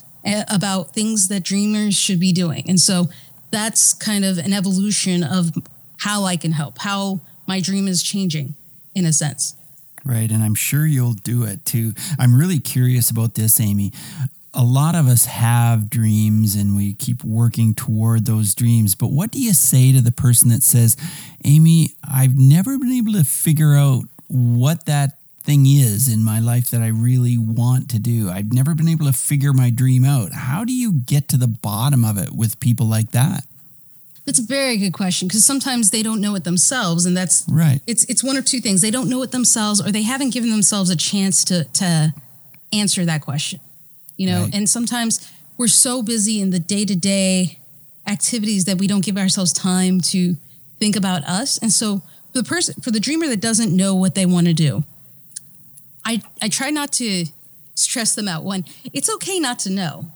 about 0.48 0.94
things 0.94 1.26
that 1.26 1.42
dreamers 1.42 1.96
should 1.96 2.20
be 2.20 2.32
doing. 2.32 2.62
And 2.68 2.78
so 2.78 3.08
that's 3.50 3.92
kind 3.92 4.24
of 4.24 4.38
an 4.38 4.52
evolution 4.52 5.24
of 5.24 5.50
how 5.98 6.22
I 6.22 6.36
can 6.36 6.52
help, 6.52 6.78
how 6.78 7.18
my 7.48 7.60
dream 7.60 7.88
is 7.88 8.04
changing 8.04 8.54
in 8.94 9.06
a 9.06 9.12
sense. 9.12 9.56
Right. 10.04 10.30
And 10.30 10.40
I'm 10.40 10.54
sure 10.54 10.86
you'll 10.86 11.14
do 11.14 11.42
it 11.42 11.64
too. 11.64 11.94
I'm 12.16 12.38
really 12.38 12.60
curious 12.60 13.10
about 13.10 13.34
this, 13.34 13.58
Amy. 13.58 13.90
A 14.52 14.64
lot 14.64 14.94
of 14.94 15.06
us 15.06 15.26
have 15.26 15.88
dreams 15.88 16.56
and 16.56 16.74
we 16.74 16.94
keep 16.94 17.22
working 17.22 17.72
toward 17.74 18.26
those 18.26 18.54
dreams. 18.54 18.94
But 18.94 19.12
what 19.12 19.30
do 19.30 19.40
you 19.40 19.54
say 19.54 19.92
to 19.92 20.00
the 20.00 20.12
person 20.12 20.48
that 20.50 20.62
says, 20.62 20.96
Amy, 21.44 21.90
I've 22.02 22.36
never 22.36 22.76
been 22.78 22.92
able 22.92 23.12
to 23.12 23.24
figure 23.24 23.74
out 23.74 24.04
what 24.26 24.86
that 24.86 25.18
thing 25.42 25.66
is 25.66 26.12
in 26.12 26.24
my 26.24 26.40
life 26.40 26.70
that 26.70 26.82
I 26.82 26.88
really 26.88 27.38
want 27.38 27.90
to 27.90 28.00
do? 28.00 28.28
I've 28.28 28.52
never 28.52 28.74
been 28.74 28.88
able 28.88 29.06
to 29.06 29.12
figure 29.12 29.52
my 29.52 29.70
dream 29.70 30.04
out. 30.04 30.32
How 30.32 30.64
do 30.64 30.72
you 30.72 30.92
get 30.92 31.28
to 31.28 31.36
the 31.36 31.46
bottom 31.46 32.04
of 32.04 32.18
it 32.18 32.32
with 32.32 32.58
people 32.58 32.86
like 32.86 33.12
that? 33.12 33.44
That's 34.26 34.38
a 34.38 34.42
very 34.42 34.76
good 34.76 34.92
question 34.92 35.28
because 35.28 35.44
sometimes 35.44 35.90
they 35.90 36.02
don't 36.02 36.20
know 36.20 36.34
it 36.34 36.44
themselves, 36.44 37.06
and 37.06 37.16
that's 37.16 37.44
right. 37.48 37.80
It's 37.86 38.04
it's 38.04 38.22
one 38.22 38.36
or 38.36 38.42
two 38.42 38.60
things. 38.60 38.80
They 38.80 38.90
don't 38.90 39.08
know 39.08 39.22
it 39.22 39.32
themselves, 39.32 39.80
or 39.80 39.90
they 39.90 40.02
haven't 40.02 40.30
given 40.30 40.50
themselves 40.50 40.90
a 40.90 40.96
chance 40.96 41.42
to 41.44 41.64
to 41.64 42.14
answer 42.72 43.04
that 43.06 43.22
question. 43.22 43.60
You 44.20 44.26
know, 44.26 44.42
right. 44.42 44.54
and 44.54 44.68
sometimes 44.68 45.30
we're 45.56 45.68
so 45.68 46.02
busy 46.02 46.40
in 46.40 46.50
the 46.50 46.58
day 46.58 46.84
to 46.84 46.94
day 46.94 47.58
activities 48.06 48.64
that 48.66 48.78
we 48.78 48.86
don't 48.86 49.04
give 49.04 49.16
ourselves 49.16 49.52
time 49.52 50.00
to 50.00 50.36
think 50.78 50.96
about 50.96 51.24
us. 51.24 51.58
And 51.58 51.72
so, 51.72 52.02
for 52.32 52.42
the 52.42 52.44
person, 52.44 52.80
for 52.82 52.90
the 52.90 53.00
dreamer 53.00 53.26
that 53.28 53.40
doesn't 53.40 53.74
know 53.74 53.94
what 53.94 54.14
they 54.14 54.26
want 54.26 54.46
to 54.46 54.52
do, 54.52 54.84
I 56.04 56.22
I 56.42 56.48
try 56.48 56.70
not 56.70 56.92
to 56.94 57.26
stress 57.74 58.14
them 58.14 58.28
out. 58.28 58.44
One, 58.44 58.64
it's 58.92 59.08
okay 59.14 59.40
not 59.40 59.58
to 59.60 59.70
know 59.70 60.10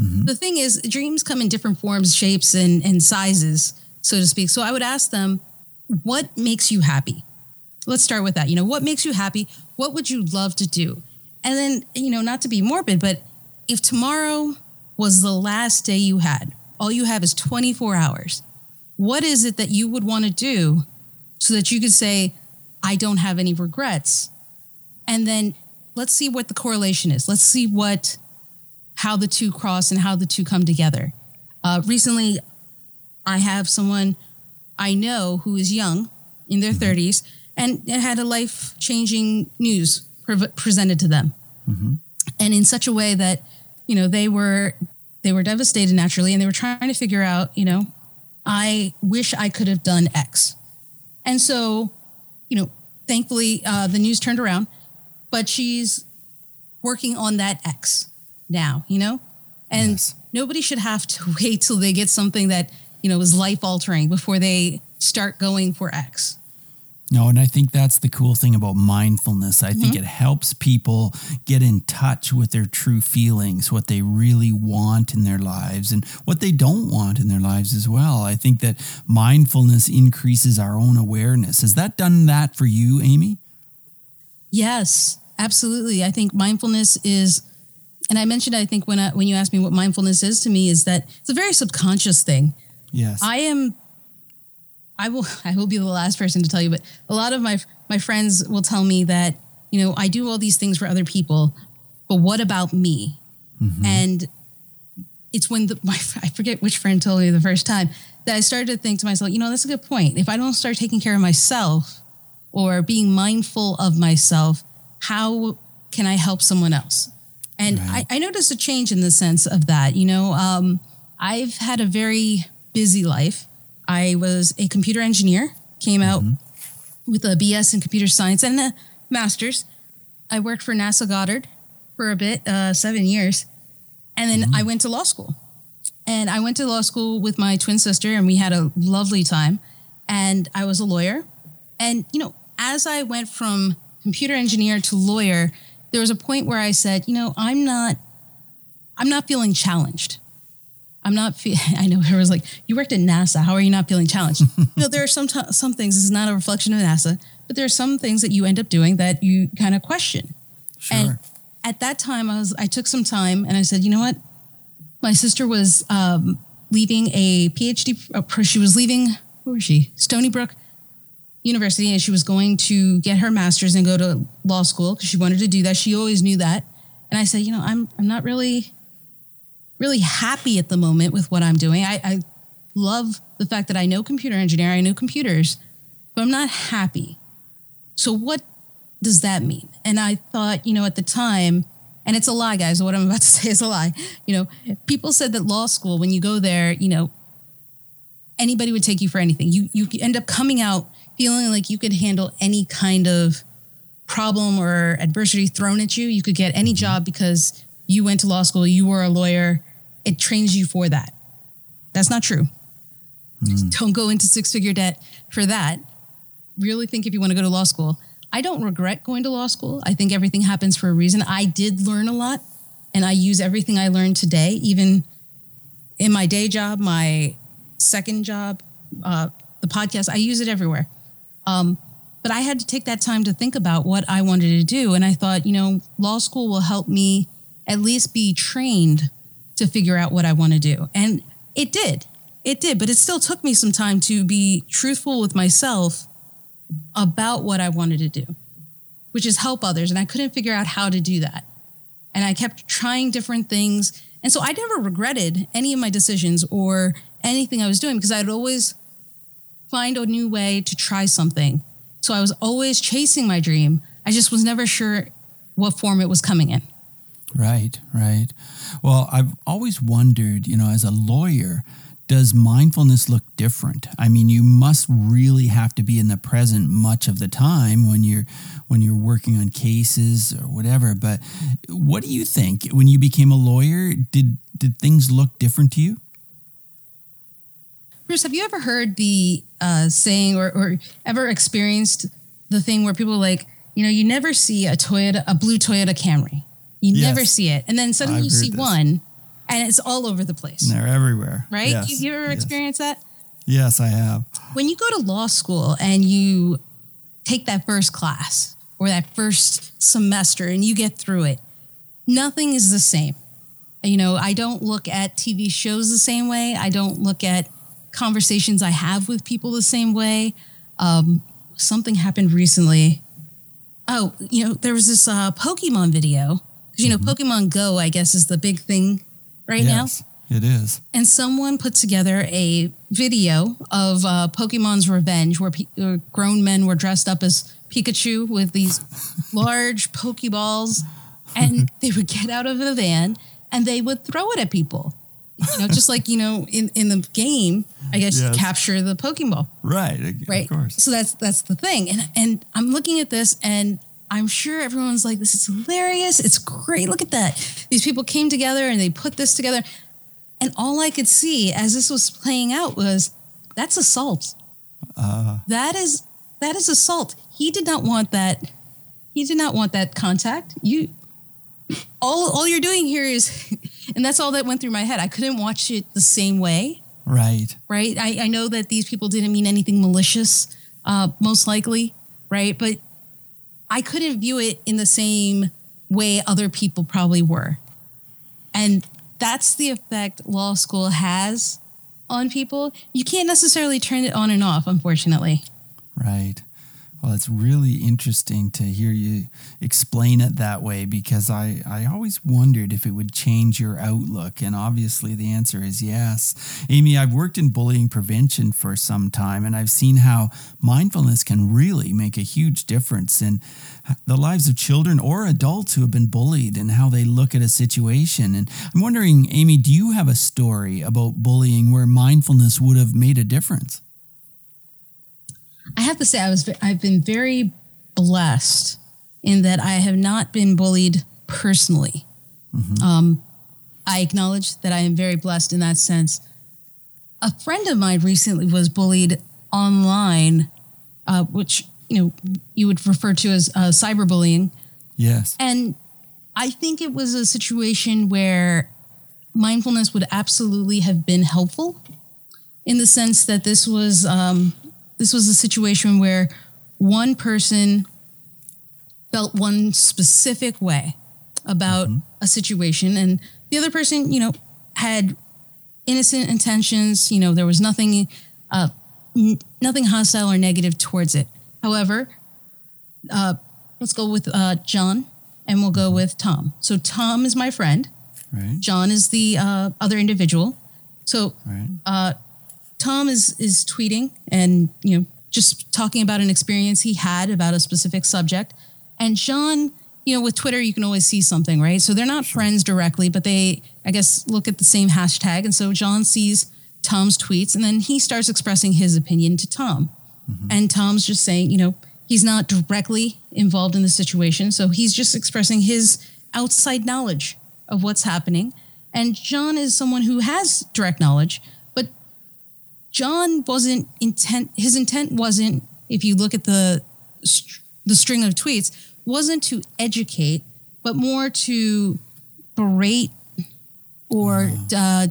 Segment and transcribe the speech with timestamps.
[0.00, 0.24] Mm-hmm.
[0.26, 3.72] The thing is, dreams come in different forms, shapes, and, and sizes,
[4.02, 4.50] so to speak.
[4.50, 5.40] So I would ask them,
[6.02, 7.24] what makes you happy?
[7.86, 8.48] Let's start with that.
[8.48, 9.48] You know, what makes you happy?
[9.76, 11.02] What would you love to do?
[11.44, 13.22] And then, you know, not to be morbid, but
[13.68, 14.54] if tomorrow
[14.96, 18.42] was the last day you had, all you have is 24 hours,
[18.96, 20.82] what is it that you would want to do
[21.38, 22.34] so that you could say,
[22.82, 24.30] I don't have any regrets?
[25.06, 25.54] And then
[25.94, 27.28] let's see what the correlation is.
[27.28, 28.16] Let's see what
[29.00, 31.12] how the two cross and how the two come together.
[31.62, 32.38] Uh, recently,
[33.26, 34.16] I have someone
[34.78, 36.10] I know who is young
[36.48, 37.22] in their 30s
[37.56, 41.34] and had a life changing news pre- presented to them.
[41.68, 41.94] Mm-hmm.
[42.38, 43.42] And in such a way that,
[43.86, 44.74] you know, they were
[45.22, 47.86] they were devastated naturally and they were trying to figure out, you know,
[48.44, 50.54] I wish I could have done X.
[51.24, 51.90] And so,
[52.48, 52.70] you know,
[53.08, 54.68] thankfully uh, the news turned around,
[55.30, 56.04] but she's
[56.82, 58.08] working on that X
[58.48, 59.20] now, you know?
[59.68, 60.14] And yes.
[60.32, 62.70] nobody should have to wait till they get something that,
[63.02, 66.38] you know, is life altering before they start going for X.
[67.10, 69.62] No, and I think that's the cool thing about mindfulness.
[69.62, 69.80] I mm-hmm.
[69.80, 75.14] think it helps people get in touch with their true feelings, what they really want
[75.14, 78.22] in their lives, and what they don't want in their lives as well.
[78.22, 81.60] I think that mindfulness increases our own awareness.
[81.60, 83.38] Has that done that for you, Amy?
[84.50, 86.02] Yes, absolutely.
[86.02, 87.42] I think mindfulness is
[88.08, 90.50] and I mentioned, I think when I, when you asked me what mindfulness is to
[90.50, 92.54] me, is that it's a very subconscious thing.
[92.92, 93.74] Yes, I am.
[94.98, 95.26] I will.
[95.44, 97.98] I will be the last person to tell you, but a lot of my my
[97.98, 99.34] friends will tell me that
[99.70, 101.54] you know I do all these things for other people,
[102.08, 103.18] but what about me?
[103.62, 103.84] Mm-hmm.
[103.84, 104.28] And
[105.32, 107.90] it's when the, my I forget which friend told me the first time
[108.26, 110.18] that I started to think to myself, you know, that's a good point.
[110.18, 112.00] If I don't start taking care of myself
[112.52, 114.64] or being mindful of myself,
[115.00, 115.58] how
[115.92, 117.08] can I help someone else?
[117.58, 118.04] And right.
[118.10, 119.94] I, I, noticed a change in the sense of that.
[119.96, 120.80] You know, um,
[121.18, 123.46] I've had a very busy life.
[123.88, 127.10] I was a computer engineer, came out mm-hmm.
[127.10, 128.72] with a BS in computer science and a
[129.10, 129.64] master's.
[130.30, 131.46] I worked for NASA Goddard
[131.96, 133.46] for a bit, uh, seven years.
[134.16, 134.54] And then mm-hmm.
[134.54, 135.34] I went to law school.
[136.06, 139.24] And I went to law school with my twin sister, and we had a lovely
[139.24, 139.58] time.
[140.08, 141.24] And I was a lawyer.
[141.80, 145.50] And, you know, as I went from computer engineer to lawyer,
[145.90, 147.96] there was a point where I said, you know, I'm not,
[148.96, 150.18] I'm not feeling challenged.
[151.06, 151.36] I'm not.
[151.36, 153.42] Fe- I know was like you worked at NASA.
[153.42, 154.42] How are you not feeling challenged?
[154.58, 155.94] you know, there are some t- some things.
[155.94, 158.58] This is not a reflection of NASA, but there are some things that you end
[158.58, 160.34] up doing that you kind of question.
[160.78, 160.96] Sure.
[160.96, 161.18] And
[161.64, 164.16] at that time, I was I took some time and I said, you know what?
[165.00, 166.40] My sister was um,
[166.72, 168.10] leaving a PhD.
[168.12, 169.10] Uh, she was leaving.
[169.44, 169.92] Where was she?
[169.94, 170.56] Stony Brook
[171.44, 175.08] University, and she was going to get her master's and go to law school because
[175.08, 175.76] she wanted to do that.
[175.76, 176.64] She always knew that.
[177.12, 178.72] And I said, you know, I'm I'm not really
[179.78, 181.84] really happy at the moment with what I'm doing.
[181.84, 182.20] I, I
[182.74, 185.58] love the fact that I know computer engineering, I know computers,
[186.14, 187.18] but I'm not happy.
[187.94, 188.42] So what
[189.02, 189.68] does that mean?
[189.84, 191.64] And I thought, you know, at the time,
[192.04, 192.82] and it's a lie, guys.
[192.82, 193.92] What I'm about to say is a lie.
[194.26, 197.10] You know, people said that law school, when you go there, you know,
[198.38, 199.48] anybody would take you for anything.
[199.48, 200.86] You you end up coming out
[201.18, 203.42] feeling like you could handle any kind of
[204.06, 206.08] problem or adversity thrown at you.
[206.08, 206.76] You could get any mm-hmm.
[206.76, 209.62] job because you went to law school, you were a lawyer,
[210.04, 211.12] it trains you for that.
[211.92, 212.48] That's not true.
[213.42, 213.78] Mm.
[213.78, 215.78] Don't go into six figure debt for that.
[216.58, 217.98] Really think if you want to go to law school.
[218.32, 219.82] I don't regret going to law school.
[219.86, 221.22] I think everything happens for a reason.
[221.22, 222.40] I did learn a lot
[222.94, 225.04] and I use everything I learned today, even
[225.98, 227.36] in my day job, my
[227.78, 228.62] second job,
[229.02, 229.28] uh,
[229.60, 230.88] the podcast, I use it everywhere.
[231.46, 231.78] Um,
[232.22, 234.94] but I had to take that time to think about what I wanted to do.
[234.94, 237.28] And I thought, you know, law school will help me
[237.66, 239.10] at least be trained
[239.56, 240.88] to figure out what I want to do.
[240.94, 241.22] And
[241.54, 242.06] it did.
[242.44, 246.06] It did, but it still took me some time to be truthful with myself
[246.94, 248.36] about what I wanted to do,
[249.10, 249.90] which is help others.
[249.90, 251.44] And I couldn't figure out how to do that.
[252.14, 254.00] And I kept trying different things.
[254.22, 256.94] And so I never regretted any of my decisions or
[257.24, 258.74] anything I was doing because I'd always
[259.68, 261.62] find a new way to try something.
[262.00, 263.82] So I was always chasing my dream.
[264.04, 265.08] I just was never sure
[265.56, 266.62] what form it was coming in.
[267.34, 268.28] Right, right.
[268.82, 271.64] Well, I've always wondered, you know, as a lawyer,
[272.08, 273.88] does mindfulness look different?
[273.98, 277.88] I mean, you must really have to be in the present much of the time
[277.88, 278.24] when you're
[278.68, 280.94] when you're working on cases or whatever.
[280.94, 281.20] But
[281.68, 283.92] what do you think when you became a lawyer?
[283.94, 285.96] Did did things look different to you?
[288.06, 292.06] Bruce, have you ever heard the uh, saying or, or ever experienced
[292.50, 295.90] the thing where people like, you know, you never see a Toyota, a blue Toyota
[295.90, 296.44] Camry.
[296.80, 297.14] You yes.
[297.14, 297.64] never see it.
[297.68, 298.58] And then suddenly I've you see this.
[298.58, 299.00] one
[299.48, 300.68] and it's all over the place.
[300.70, 301.46] They're everywhere.
[301.50, 301.70] Right?
[301.70, 301.90] Yes.
[301.90, 302.34] You, you ever yes.
[302.34, 303.02] experienced that?
[303.46, 304.24] Yes, I have.
[304.54, 306.58] When you go to law school and you
[307.24, 311.38] take that first class or that first semester and you get through it,
[312.06, 313.14] nothing is the same.
[313.82, 316.56] You know, I don't look at TV shows the same way.
[316.58, 317.48] I don't look at
[317.92, 320.34] conversations I have with people the same way.
[320.78, 321.22] Um,
[321.54, 323.02] something happened recently.
[323.86, 326.40] Oh, you know, there was this uh, Pokemon video
[326.76, 327.08] because, you know, mm-hmm.
[327.08, 329.02] Pokemon Go, I guess, is the big thing
[329.46, 330.36] right yes, now.
[330.36, 330.80] It is.
[330.92, 336.66] And someone put together a video of uh, Pokemon's Revenge where, pe- where grown men
[336.66, 338.80] were dressed up as Pikachu with these
[339.32, 340.80] large Pokeballs.
[341.34, 343.16] And they would get out of the van
[343.50, 344.94] and they would throw it at people.
[345.38, 348.36] You know, just like, you know, in, in the game, I guess yes.
[348.36, 349.46] capture the Pokeball.
[349.62, 350.14] Right.
[350.26, 350.44] Right.
[350.44, 350.82] Of course.
[350.82, 351.90] So that's that's the thing.
[351.90, 353.78] And and I'm looking at this and
[354.10, 356.20] I'm sure everyone's like, this is hilarious.
[356.20, 356.88] It's great.
[356.88, 357.66] Look at that.
[357.70, 359.62] These people came together and they put this together.
[360.40, 363.10] And all I could see as this was playing out was
[363.56, 364.34] that's assault.
[364.96, 366.02] Uh, that is
[366.40, 367.14] that is assault.
[367.32, 368.52] He did not want that.
[369.12, 370.54] He did not want that contact.
[370.62, 370.88] You
[372.00, 373.56] all all you're doing here is
[373.96, 375.00] and that's all that went through my head.
[375.00, 376.82] I couldn't watch it the same way.
[377.04, 377.56] Right.
[377.68, 377.96] Right.
[377.98, 381.94] I, I know that these people didn't mean anything malicious, uh, most likely,
[382.28, 382.58] right?
[382.58, 382.78] But
[383.70, 385.50] I couldn't view it in the same
[385.90, 387.58] way other people probably were.
[388.54, 388.86] And
[389.18, 391.58] that's the effect law school has
[392.08, 392.72] on people.
[392.92, 395.42] You can't necessarily turn it on and off, unfortunately.
[395.96, 396.36] Right.
[397.06, 399.28] Well, it's really interesting to hear you
[399.60, 404.42] explain it that way because I, I always wondered if it would change your outlook.
[404.42, 406.34] And obviously, the answer is yes.
[406.68, 411.54] Amy, I've worked in bullying prevention for some time and I've seen how mindfulness can
[411.54, 413.40] really make a huge difference in
[414.04, 417.40] the lives of children or adults who have been bullied and how they look at
[417.40, 418.34] a situation.
[418.34, 422.96] And I'm wondering, Amy, do you have a story about bullying where mindfulness would have
[422.96, 423.80] made a difference?
[425.76, 427.52] I have to say, I was I've been very
[427.94, 428.78] blessed
[429.22, 432.06] in that I have not been bullied personally.
[432.54, 432.82] Mm-hmm.
[432.82, 433.22] Um,
[433.86, 436.20] I acknowledge that I am very blessed in that sense.
[437.22, 439.20] A friend of mine recently was bullied
[439.52, 440.50] online,
[441.06, 442.12] uh, which you know
[442.54, 444.50] you would refer to as uh, cyberbullying.
[444.96, 445.74] Yes, and
[446.34, 448.70] I think it was a situation where
[449.34, 451.80] mindfulness would absolutely have been helpful
[452.64, 454.52] in the sense that this was um,
[454.98, 456.28] this was a situation where
[456.78, 457.86] one person
[459.12, 460.96] felt one specific way
[461.44, 461.98] about mm-hmm.
[462.20, 464.32] a situation and the other person you know
[464.74, 465.16] had
[465.86, 468.08] innocent intentions you know there was nothing
[468.50, 468.68] uh,
[469.16, 471.28] n- nothing hostile or negative towards it
[471.62, 472.08] however
[473.10, 473.34] uh,
[473.80, 475.06] let's go with uh, john
[475.46, 475.94] and we'll go mm-hmm.
[475.94, 477.88] with tom so tom is my friend
[478.32, 478.56] right.
[478.58, 480.58] john is the uh, other individual
[481.04, 481.68] so right.
[482.78, 487.52] Tom is is tweeting and you know just talking about an experience he had about
[487.52, 488.54] a specific subject
[488.98, 489.72] and John,
[490.04, 491.80] you know, with Twitter, you can always see something, right?
[491.80, 492.40] So they're not sure.
[492.40, 495.44] friends directly, but they, I guess, look at the same hashtag.
[495.44, 496.50] And so John sees
[496.82, 499.90] Tom's tweets and then he starts expressing his opinion to Tom.
[500.30, 500.48] Mm-hmm.
[500.50, 501.74] And Tom's just saying, you know,
[502.06, 504.52] he's not directly involved in the situation.
[504.52, 507.36] So he's just expressing his outside knowledge
[507.68, 508.54] of what's happening.
[508.94, 511.42] And John is someone who has direct knowledge,
[512.96, 516.80] John wasn't intent, his intent wasn't, if you look at the,
[517.84, 520.42] the string of tweets, wasn't to educate,
[520.82, 521.98] but more to
[522.54, 523.10] berate
[524.08, 525.08] or uh,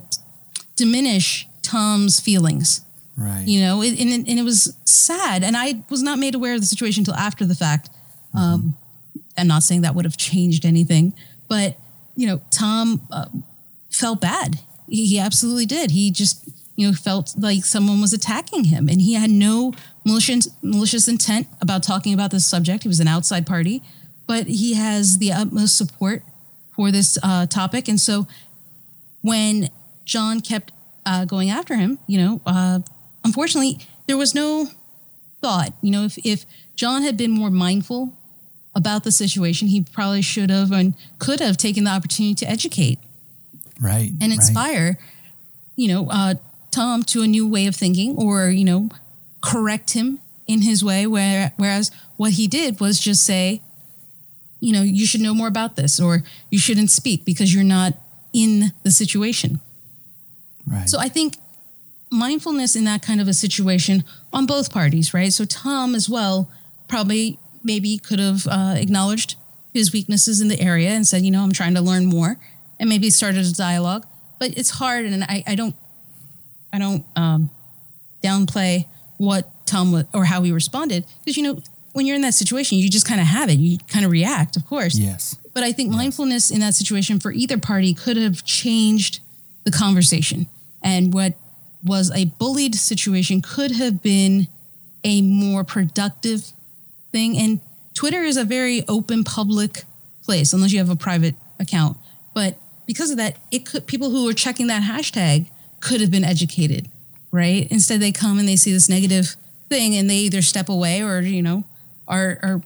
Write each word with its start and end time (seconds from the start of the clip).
diminish 0.76 1.48
Tom's 1.62 2.20
feelings. 2.20 2.82
Right. 3.16 3.46
You 3.46 3.62
know, 3.62 3.84
it, 3.84 4.00
and, 4.00 4.10
it, 4.10 4.28
and 4.28 4.40
it 4.40 4.44
was 4.44 4.76
sad. 4.86 5.44
And 5.44 5.56
I 5.56 5.84
was 5.88 6.02
not 6.02 6.18
made 6.18 6.34
aware 6.34 6.56
of 6.56 6.62
the 6.62 6.66
situation 6.66 7.02
until 7.02 7.14
after 7.14 7.46
the 7.46 7.54
fact. 7.54 7.92
Mm-hmm. 8.30 8.38
Um, 8.40 8.78
I'm 9.38 9.46
not 9.46 9.62
saying 9.62 9.82
that 9.82 9.94
would 9.94 10.06
have 10.06 10.18
changed 10.18 10.66
anything, 10.66 11.14
but, 11.48 11.78
you 12.16 12.26
know, 12.26 12.42
Tom 12.50 13.06
uh, 13.12 13.28
felt 13.92 14.22
bad. 14.22 14.56
He, 14.90 15.06
he 15.06 15.20
absolutely 15.20 15.68
did. 15.68 15.92
He 15.92 16.10
just, 16.10 16.50
you 16.76 16.88
know, 16.88 16.94
felt 16.94 17.34
like 17.38 17.64
someone 17.64 18.02
was 18.02 18.14
attacking 18.14 18.66
him 18.66 18.90
and 18.90 19.02
he 19.02 19.14
had 19.14 19.30
no 19.30 19.74
malicious, 20.04 20.50
malicious 20.62 21.08
intent 21.08 21.48
about 21.62 21.84
talking 21.84 22.14
about 22.14 22.32
this 22.32 22.46
subject. 22.46 22.84
He 22.84 22.90
was 22.90 23.00
an 23.00 23.08
outside 23.08 23.46
party, 23.48 23.82
but 24.28 24.48
he 24.48 24.74
has 24.74 25.18
the 25.18 25.32
utmost 25.32 25.78
support 25.78 26.24
for 26.76 26.92
this 26.92 27.18
uh, 27.24 27.46
topic. 27.46 27.88
And 27.88 28.00
so 28.00 28.28
when 29.22 29.70
John 30.04 30.42
kept 30.42 30.72
uh, 31.06 31.26
going 31.26 31.50
after 31.50 31.76
him, 31.76 32.00
you 32.08 32.18
know, 32.18 32.42
uh, 32.46 32.80
unfortunately, 33.24 33.80
there 34.08 34.18
was 34.18 34.36
no 34.36 34.68
thought. 35.42 35.74
You 35.82 35.92
know, 35.92 36.04
if, 36.04 36.18
if 36.26 36.46
John 36.76 37.04
had 37.04 37.16
been 37.16 37.32
more 37.32 37.50
mindful 37.50 38.18
about 38.76 39.04
the 39.04 39.12
situation, 39.12 39.70
he 39.70 39.82
probably 39.82 40.22
should 40.22 40.50
have 40.50 40.72
and 40.72 40.96
could 41.20 41.40
have 41.40 41.56
taken 41.56 41.86
the 41.86 41.92
opportunity 41.92 42.36
to 42.36 42.50
educate. 42.50 43.00
Right. 43.80 44.12
And 44.22 44.34
inspire, 44.34 44.88
right. 44.88 44.98
you 45.76 45.88
know, 45.88 46.10
uh, 46.10 46.36
Tom 46.76 47.04
to 47.04 47.22
a 47.22 47.28
new 47.28 47.48
way 47.48 47.68
of 47.68 47.76
thinking 47.76 48.16
or, 48.18 48.50
you 48.50 48.66
know, 48.66 48.90
correct 49.42 49.92
him 49.92 50.20
in 50.46 50.62
his 50.62 50.84
way. 50.84 51.08
Where, 51.08 51.54
whereas 51.58 51.92
what 52.18 52.34
he 52.34 52.48
did 52.48 52.80
was 52.80 53.00
just 53.00 53.24
say, 53.24 53.62
you 54.60 54.74
know, 54.74 54.82
you 54.82 55.06
should 55.06 55.22
know 55.22 55.34
more 55.34 55.48
about 55.48 55.76
this 55.76 56.00
or 56.00 56.24
you 56.50 56.60
shouldn't 56.60 56.92
speak 56.92 57.26
because 57.26 57.54
you're 57.54 57.64
not 57.64 57.94
in 58.34 58.74
the 58.84 58.92
situation. 58.92 59.60
Right. 60.68 60.90
So 60.90 61.00
I 61.00 61.10
think 61.10 61.36
mindfulness 62.12 62.76
in 62.76 62.84
that 62.86 63.02
kind 63.02 63.22
of 63.22 63.28
a 63.28 63.34
situation 63.34 64.04
on 64.34 64.46
both 64.46 64.72
parties, 64.72 65.14
right? 65.14 65.32
So 65.32 65.46
Tom 65.46 65.96
as 65.96 66.10
well 66.10 66.52
probably 66.88 67.40
maybe 67.64 67.98
could 67.98 68.20
have 68.20 68.48
uh, 68.48 68.76
acknowledged 68.78 69.36
his 69.74 69.92
weaknesses 69.92 70.42
in 70.42 70.48
the 70.48 70.60
area 70.60 70.90
and 70.90 71.06
said, 71.06 71.22
you 71.24 71.32
know, 71.32 71.44
I'm 71.44 71.52
trying 71.52 71.76
to 71.76 71.82
learn 71.82 72.06
more 72.06 72.38
and 72.80 72.90
maybe 72.90 73.10
started 73.10 73.46
a 73.46 73.54
dialogue. 73.54 74.06
But 74.40 74.58
it's 74.58 74.70
hard, 74.72 75.06
and 75.06 75.24
I, 75.24 75.44
I 75.48 75.56
don't, 75.56 75.76
I 76.76 76.80
don't 76.80 77.06
um, 77.16 77.50
downplay 78.24 78.86
what 79.18 79.50
Tom 79.66 79.92
would, 79.94 80.08
or 80.14 80.26
how 80.26 80.44
he 80.44 80.52
responded 80.52 81.06
because 81.24 81.38
you 81.38 81.44
know 81.44 81.62
when 81.94 82.06
you're 82.06 82.18
in 82.18 82.22
that 82.24 82.34
situation, 82.34 82.78
you 82.78 82.90
just 82.90 83.08
kind 83.08 83.22
of 83.22 83.28
have 83.28 83.50
it. 83.50 83.58
You 83.58 83.78
kind 83.88 84.04
of 84.04 84.12
react, 84.12 84.58
of 84.58 84.68
course. 84.68 84.98
Yes. 84.98 85.38
But 85.54 85.64
I 85.64 85.72
think 85.72 85.92
yes. 85.92 85.98
mindfulness 85.98 86.52
in 86.52 86.60
that 86.60 86.76
situation 86.76 87.22
for 87.22 87.32
either 87.32 87.58
party 87.58 87.94
could 87.94 88.18
have 88.18 88.44
changed 88.44 89.22
the 89.64 89.72
conversation. 89.72 90.48
And 90.84 91.14
what 91.14 91.36
was 91.86 92.12
a 92.12 92.26
bullied 92.26 92.76
situation 92.76 93.42
could 93.42 93.72
have 93.72 94.04
been 94.04 94.48
a 95.06 95.22
more 95.22 95.64
productive 95.64 96.52
thing. 97.14 97.38
And 97.38 97.62
Twitter 97.94 98.24
is 98.24 98.36
a 98.36 98.44
very 98.44 98.84
open 98.90 99.24
public 99.24 99.84
place, 100.22 100.52
unless 100.52 100.74
you 100.74 100.80
have 100.80 100.90
a 100.90 100.98
private 100.98 101.36
account. 101.62 101.96
But 102.34 102.58
because 102.86 103.10
of 103.10 103.18
that, 103.18 103.38
it 103.52 103.66
could 103.66 103.88
people 103.88 104.10
who 104.10 104.26
were 104.26 104.34
checking 104.34 104.68
that 104.68 104.84
hashtag 104.84 105.48
could 105.86 106.02
have 106.02 106.10
been 106.10 106.24
educated, 106.24 106.90
right? 107.32 107.68
Instead, 107.70 108.00
they 108.00 108.12
come 108.12 108.40
and 108.40 108.48
they 108.48 108.56
see 108.56 108.72
this 108.72 108.90
negative 108.90 109.36
thing 109.70 109.96
and 109.96 110.10
they 110.10 110.16
either 110.16 110.42
step 110.42 110.68
away 110.68 111.04
or, 111.04 111.22
you 111.22 111.44
know, 111.44 111.64
are, 112.08 112.40
are 112.42 112.62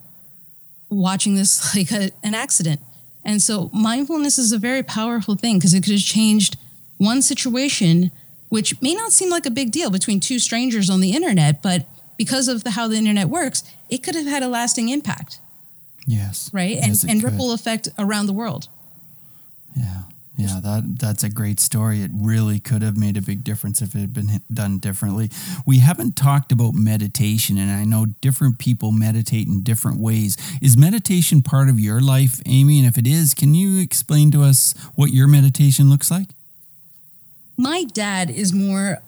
watching 0.89 1.36
this 1.36 1.75
like 1.75 1.91
a, 1.91 2.12
an 2.23 2.34
accident. 2.34 2.79
And 3.25 3.41
so 3.41 3.69
mindfulness 3.73 4.38
is 4.38 4.53
a 4.53 4.58
very 4.58 4.84
powerful 4.84 5.36
thing 5.36 5.58
because 5.58 5.73
it 5.73 5.84
could 5.84 5.91
have 5.91 6.01
changed 6.01 6.58
one 6.97 7.21
situation, 7.21 8.12
which 8.47 8.82
may 8.82 8.95
not 8.95 9.12
seem 9.12 9.29
like 9.29 9.45
a 9.45 9.51
big 9.51 9.71
deal 9.71 9.89
between 9.89 10.21
two 10.21 10.39
strangers 10.39 10.89
on 10.89 11.01
the 11.01 11.12
internet, 11.12 11.62
but 11.62 11.86
because 12.17 12.47
of 12.47 12.63
the, 12.63 12.71
how 12.71 12.88
the 12.88 12.95
internet 12.95 13.27
works, 13.27 13.63
it 13.89 13.97
could 13.97 14.15
have 14.15 14.27
had 14.27 14.43
a 14.43 14.47
lasting 14.47 14.88
impact. 14.88 15.39
Yes. 16.08 16.49
Right. 16.53 16.77
Yes, 16.77 17.03
and, 17.03 17.12
and 17.12 17.23
ripple 17.23 17.51
effect 17.51 17.89
around 17.97 18.27
the 18.27 18.34
world. 18.34 18.69
Yeah. 20.39 20.62
That 20.62 20.99
that's 20.99 21.23
a 21.25 21.30
great 21.30 21.60
story. 21.60 22.02
It 22.02 22.12
really 22.13 22.62
could 22.62 22.82
have 22.82 22.97
made 22.97 23.17
a 23.17 23.21
big 23.21 23.43
difference 23.43 23.82
if 23.82 23.93
it 23.93 23.99
had 23.99 24.13
been 24.13 24.41
done 24.52 24.78
differently. 24.78 25.30
We 25.65 25.80
haven't 25.80 26.15
talked 26.15 26.54
about 26.54 26.75
meditation, 26.75 27.58
and 27.58 27.69
I 27.69 27.84
know 27.84 28.06
different 28.21 28.58
people 28.58 28.93
meditate 28.93 29.47
in 29.47 29.63
different 29.63 29.99
ways. 29.99 30.38
Is 30.62 30.78
meditation 30.78 31.41
part 31.41 31.67
of 31.67 31.78
your 31.78 31.99
life, 31.99 32.41
Amy? 32.45 32.80
And 32.80 32.88
if 32.88 32.97
it 32.97 33.06
is, 33.06 33.34
can 33.34 33.54
you 33.54 33.82
explain 33.82 34.32
to 34.32 34.43
us 34.43 34.73
what 34.95 35.12
your 35.12 35.28
meditation 35.28 35.89
looks 35.89 36.10
like? 36.10 36.30
My 37.58 37.84
dad 37.84 38.30
is 38.30 38.54
more 38.54 38.99